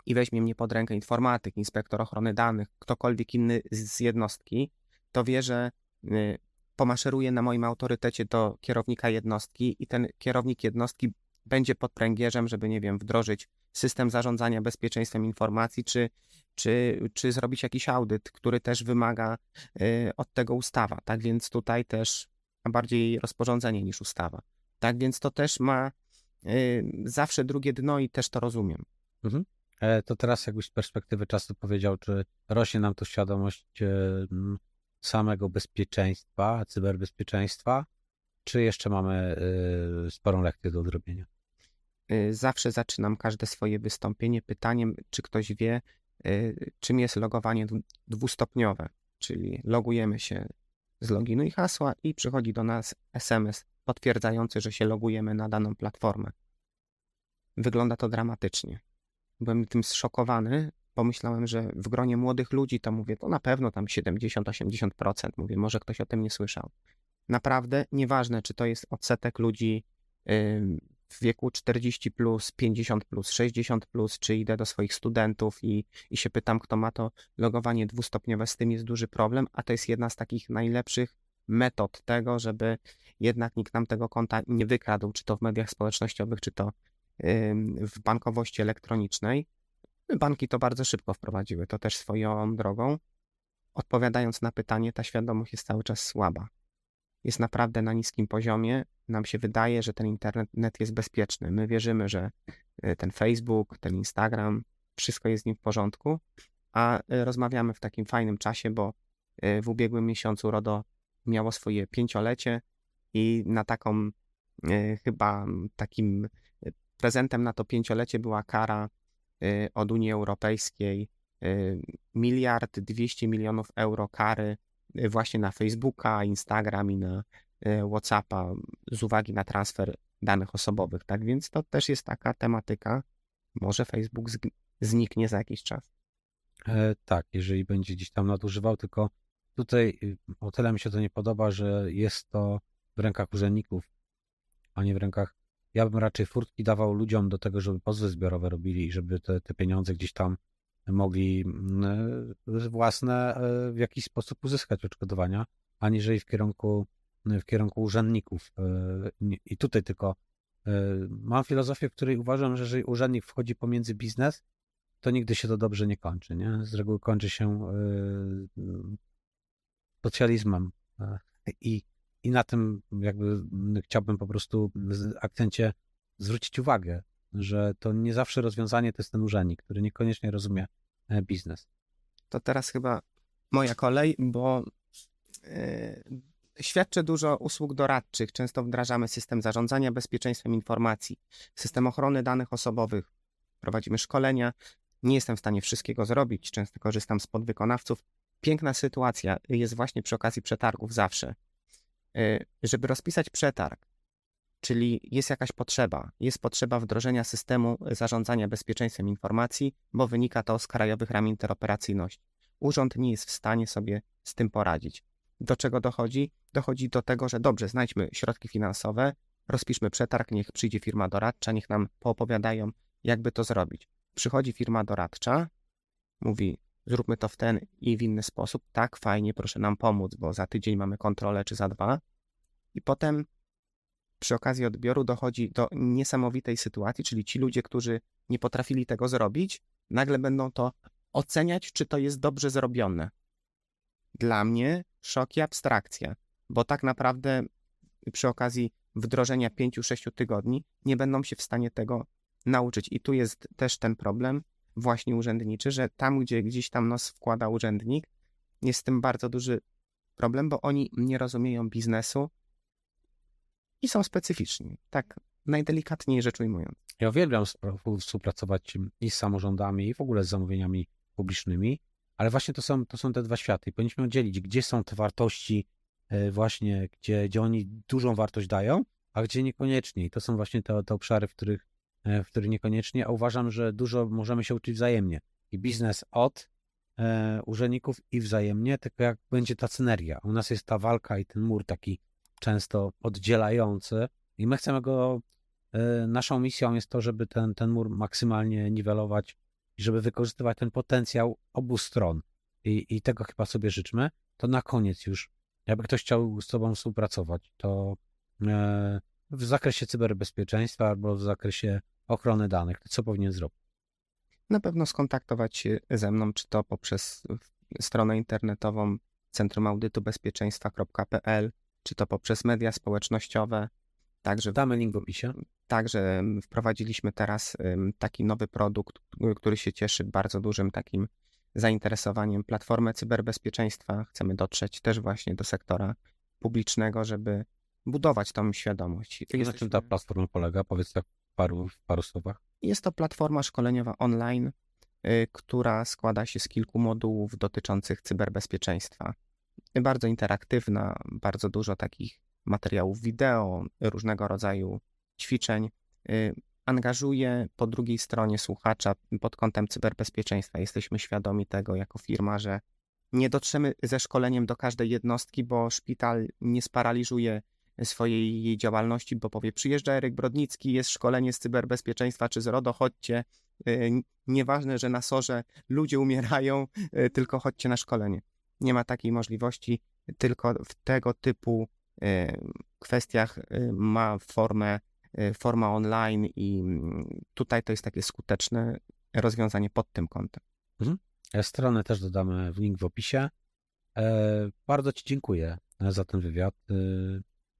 [0.05, 4.71] i weźmie mnie pod rękę informatyk, inspektor ochrony danych, ktokolwiek inny z jednostki,
[5.11, 5.71] to wie, że
[6.03, 6.37] y,
[6.75, 11.13] pomaszeruje na moim autorytecie do kierownika jednostki i ten kierownik jednostki
[11.45, 16.09] będzie pod pręgierzem, żeby, nie wiem, wdrożyć system zarządzania bezpieczeństwem informacji, czy,
[16.55, 19.37] czy, czy zrobić jakiś audyt, który też wymaga
[19.81, 20.97] y, od tego ustawa.
[21.05, 22.27] Tak więc tutaj też
[22.69, 24.41] bardziej rozporządzenie niż ustawa.
[24.79, 25.91] Tak więc to też ma
[26.45, 28.83] y, zawsze drugie dno i też to rozumiem.
[29.23, 29.45] Mhm.
[29.81, 33.87] E, to teraz jakbyś z perspektywy czasu powiedział, czy rośnie nam tu świadomość e,
[35.05, 37.85] samego bezpieczeństwa, cyberbezpieczeństwa,
[38.43, 39.35] czy jeszcze mamy
[40.07, 41.25] y, sporą lekcję do odrobienia?
[42.11, 45.81] Y, zawsze zaczynam każde swoje wystąpienie pytaniem, czy ktoś wie,
[46.27, 47.65] y, czym jest logowanie
[48.07, 48.89] dwustopniowe,
[49.19, 50.47] czyli logujemy się
[51.01, 55.75] z loginu i hasła i przychodzi do nas SMS potwierdzający, że się logujemy na daną
[55.75, 56.31] platformę.
[57.57, 58.79] Wygląda to dramatycznie.
[59.39, 60.71] Byłem tym zszokowany.
[60.95, 65.29] Pomyślałem, że w gronie młodych ludzi to mówię, to na pewno tam 70-80%.
[65.37, 66.69] Mówię, może ktoś o tym nie słyszał.
[67.29, 69.83] Naprawdę nieważne, czy to jest odsetek ludzi
[71.07, 76.17] w wieku 40 plus, 50 plus, 60 plus, czy idę do swoich studentów i, i
[76.17, 79.89] się pytam, kto ma to logowanie dwustopniowe, z tym jest duży problem, a to jest
[79.89, 81.15] jedna z takich najlepszych
[81.47, 82.77] metod tego, żeby
[83.19, 86.71] jednak nikt nam tego konta nie wykradł, czy to w mediach społecznościowych, czy to
[87.79, 89.47] w bankowości elektronicznej.
[90.19, 92.97] Banki to bardzo szybko wprowadziły, to też swoją drogą.
[93.73, 96.47] Odpowiadając na pytanie, ta świadomość jest cały czas słaba
[97.25, 98.85] jest naprawdę na niskim poziomie.
[99.07, 101.51] Nam się wydaje, że ten internet jest bezpieczny.
[101.51, 102.31] My wierzymy, że
[102.81, 104.63] e, ten Facebook, ten Instagram,
[104.95, 106.19] wszystko jest z nim w porządku,
[106.71, 108.93] a e, rozmawiamy w takim fajnym czasie, bo
[109.41, 110.83] e, w ubiegłym miesiącu RODO
[111.25, 112.61] miało swoje pięciolecie
[113.13, 114.09] i na taką
[115.03, 115.45] chyba
[115.75, 116.27] takim
[116.97, 118.89] prezentem na to pięciolecie była kara
[119.73, 121.09] od Unii Europejskiej
[122.15, 124.57] miliard dwieście milionów euro kary
[124.99, 127.23] Y, właśnie na Facebooka, Instagram i na
[127.65, 128.53] y, WhatsAppa
[128.91, 131.03] z uwagi na transfer danych osobowych.
[131.03, 133.03] Tak więc to też jest taka tematyka.
[133.61, 134.29] Może Facebook
[134.81, 135.91] zniknie za jakiś czas.
[136.67, 139.09] E, tak, jeżeli będzie gdzieś tam nadużywał, tylko
[139.55, 142.59] tutaj y, o tyle mi się to nie podoba, że jest to
[142.97, 143.89] w rękach urzędników,
[144.73, 145.35] a nie w rękach.
[145.75, 149.41] Ja bym raczej furtki dawał ludziom do tego, żeby pozwy zbiorowe robili i żeby te,
[149.41, 150.37] te pieniądze gdzieś tam
[150.87, 155.45] mogli mm, e, własne e, w jakiś sposób uzyskać odszkodowania,
[155.79, 156.87] aniżeli w kierunku,
[157.25, 158.51] w kierunku urzędników.
[158.57, 158.63] E,
[159.45, 160.15] I tutaj tylko
[161.09, 164.43] mam filozofię, w której uważam, że jeżeli urzędnik wchodzi pomiędzy biznes,
[165.01, 166.35] to nigdy się to dobrze nie kończy.
[166.35, 166.59] Nie?
[166.61, 167.59] Z reguły kończy się
[170.03, 170.71] socjalizmem.
[171.61, 171.81] I,
[172.25, 173.43] I na tym jakby
[173.83, 175.73] chciałbym po prostu w akcencie
[176.17, 177.03] zwrócić uwagę,
[177.33, 180.65] że to nie zawsze rozwiązanie to jest ten urzędnik, który niekoniecznie rozumie
[181.09, 181.67] e, biznes.
[182.29, 183.01] To teraz chyba
[183.51, 184.63] moja kolej, bo
[185.43, 186.21] yy,
[186.61, 188.31] świadczę dużo usług doradczych.
[188.31, 191.19] Często wdrażamy system zarządzania bezpieczeństwem informacji,
[191.55, 193.11] system ochrony danych osobowych,
[193.59, 194.53] prowadzimy szkolenia.
[195.03, 198.03] Nie jestem w stanie wszystkiego zrobić, często korzystam z podwykonawców.
[198.41, 201.35] Piękna sytuacja jest właśnie przy okazji przetargów zawsze.
[202.15, 203.87] Yy, żeby rozpisać przetarg,
[204.65, 210.67] Czyli jest jakaś potrzeba, jest potrzeba wdrożenia systemu zarządzania bezpieczeństwem informacji, bo wynika to z
[210.67, 212.23] krajowych ram interoperacyjności.
[212.59, 215.03] Urząd nie jest w stanie sobie z tym poradzić.
[215.39, 216.31] Do czego dochodzi?
[216.53, 219.13] Dochodzi do tego, że dobrze, znajdźmy środki finansowe,
[219.47, 222.69] rozpiszmy przetarg, niech przyjdzie firma doradcza, niech nam poopowiadają,
[223.03, 223.89] jakby to zrobić.
[224.15, 225.47] Przychodzi firma doradcza,
[226.21, 230.33] mówi, zróbmy to w ten i w inny sposób, tak, fajnie, proszę nam pomóc, bo
[230.33, 231.99] za tydzień mamy kontrolę, czy za dwa.
[232.73, 233.25] I potem
[234.19, 239.61] przy okazji odbioru dochodzi do niesamowitej sytuacji, czyli ci ludzie, którzy nie potrafili tego zrobić,
[239.89, 240.71] nagle będą to
[241.13, 243.09] oceniać, czy to jest dobrze zrobione.
[244.19, 246.15] Dla mnie szok i abstrakcja,
[246.49, 247.43] bo tak naprawdę
[248.13, 252.05] przy okazji wdrożenia 5-6 tygodni nie będą się w stanie tego
[252.45, 252.87] nauczyć.
[252.91, 254.43] I tu jest też ten problem
[254.75, 258.07] właśnie urzędniczy, że tam, gdzie gdzieś tam nos wkłada urzędnik,
[258.61, 259.61] jest z tym bardzo duży
[260.15, 262.29] problem, bo oni nie rozumieją biznesu,
[263.81, 264.77] i są specyficzni.
[264.89, 266.75] Tak najdelikatniej rzecz ujmując.
[266.99, 267.43] Ja uwielbiam
[267.99, 271.79] współpracować i z samorządami, i w ogóle z zamówieniami publicznymi,
[272.17, 273.71] ale właśnie to są, to są te dwa światy.
[273.71, 275.67] Powinniśmy oddzielić, gdzie są te wartości,
[276.09, 280.05] e, właśnie, gdzie, gdzie oni dużą wartość dają, a gdzie niekoniecznie.
[280.05, 281.67] I to są właśnie te, te obszary, w których,
[282.05, 285.19] w których niekoniecznie, a uważam, że dużo możemy się uczyć wzajemnie.
[285.51, 286.49] I biznes od
[286.99, 290.19] e, urzędników i wzajemnie, tylko jak będzie ta synergia.
[290.23, 291.99] U nas jest ta walka i ten mur taki
[292.39, 295.21] często oddzielający i my chcemy go,
[295.71, 299.37] e, naszą misją jest to, żeby ten, ten mur maksymalnie niwelować
[299.77, 302.21] i żeby wykorzystywać ten potencjał obu stron.
[302.63, 304.09] I, I tego chyba sobie życzmy.
[304.37, 305.29] To na koniec już
[305.67, 307.97] Jakby ktoś chciał z Tobą współpracować, to
[308.41, 309.01] e,
[309.31, 313.57] w zakresie cyberbezpieczeństwa albo w zakresie ochrony danych, to co powinien zrobić?
[314.49, 317.23] Na pewno skontaktować się ze mną, czy to poprzez
[317.81, 318.97] stronę internetową
[319.31, 321.51] Centrum Audytu Bezpieczeństwa.pl,
[321.83, 323.69] czy to poprzez media społecznościowe.
[324.21, 325.33] Także Damy link w opisie.
[325.67, 327.57] Także wprowadziliśmy teraz
[327.97, 328.99] taki nowy produkt,
[329.35, 331.07] który się cieszy bardzo dużym takim
[331.55, 332.43] zainteresowaniem.
[332.43, 335.95] Platformę cyberbezpieczeństwa chcemy dotrzeć też właśnie do sektora
[336.39, 337.45] publicznego, żeby
[337.85, 339.25] budować tą świadomość.
[339.45, 340.63] Na czym ta platforma polega?
[340.63, 341.05] Powiedz tak
[341.35, 342.41] paru, w paru słowach.
[342.61, 344.51] Jest to platforma szkoleniowa online,
[345.07, 349.13] y, która składa się z kilku modułów dotyczących cyberbezpieczeństwa.
[349.81, 354.79] Bardzo interaktywna, bardzo dużo takich materiałów wideo, różnego rodzaju
[355.21, 355.69] ćwiczeń.
[356.09, 360.59] Y, angażuje po drugiej stronie słuchacza pod kątem cyberbezpieczeństwa.
[360.59, 362.59] Jesteśmy świadomi tego jako firma, że
[363.13, 367.41] nie dotrzemy ze szkoleniem do każdej jednostki, bo szpital nie sparaliżuje
[367.83, 372.73] swojej jej działalności, bo powie, przyjeżdża Eryk Brodnicki, jest szkolenie z cyberbezpieczeństwa czy z RODO,
[372.73, 373.23] chodźcie.
[373.67, 373.91] Y,
[374.27, 376.67] nieważne, że na sorze ludzie umierają,
[377.05, 378.21] y, tylko chodźcie na szkolenie.
[378.61, 379.81] Nie ma takiej możliwości,
[380.17, 381.67] tylko w tego typu
[382.03, 382.07] y,
[382.79, 383.39] kwestiach
[383.71, 384.79] ma formę,
[385.39, 388.79] forma online i mm, tutaj to jest takie skuteczne
[389.13, 390.43] rozwiązanie pod tym kątem.
[390.79, 390.97] Mhm.
[391.33, 393.29] E, stronę też dodamy w link w opisie.
[393.97, 396.55] E, bardzo Ci dziękuję za ten wywiad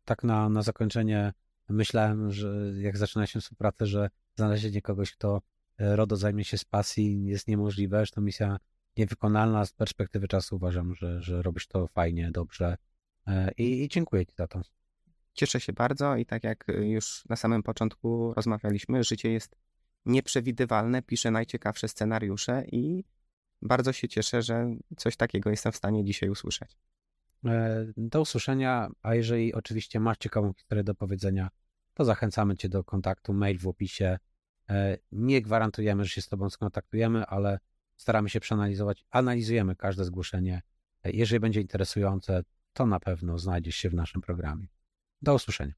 [0.06, 1.34] tak na, na zakończenie
[1.70, 5.42] myślałem, że jak zaczyna się współpracę, że znalezienie kogoś, kto
[5.78, 8.58] e, RODO zajmie się z pasji jest niemożliwe, że to misja
[8.98, 9.66] niewykonalna.
[9.66, 12.78] Z perspektywy czasu uważam, że, że robisz to fajnie, dobrze
[13.28, 14.62] e, i, i dziękuję Ci za to.
[15.34, 19.56] Cieszę się bardzo i tak jak już na samym początku rozmawialiśmy, życie jest
[20.06, 23.04] nieprzewidywalne, piszę najciekawsze scenariusze i
[23.62, 26.78] bardzo się cieszę, że coś takiego jestem w stanie dzisiaj usłyszeć.
[27.46, 31.50] E, do usłyszenia, a jeżeli oczywiście masz ciekawą historię do powiedzenia,
[31.94, 34.18] to zachęcamy Cię do kontaktu, mail w opisie.
[34.70, 37.60] E, nie gwarantujemy, że się z Tobą skontaktujemy, ale
[37.96, 40.62] staramy się przeanalizować, analizujemy każde zgłoszenie.
[41.04, 44.68] E, jeżeli będzie interesujące, to na pewno znajdziesz się w naszym programie.
[45.22, 45.74] Do usłyszenia.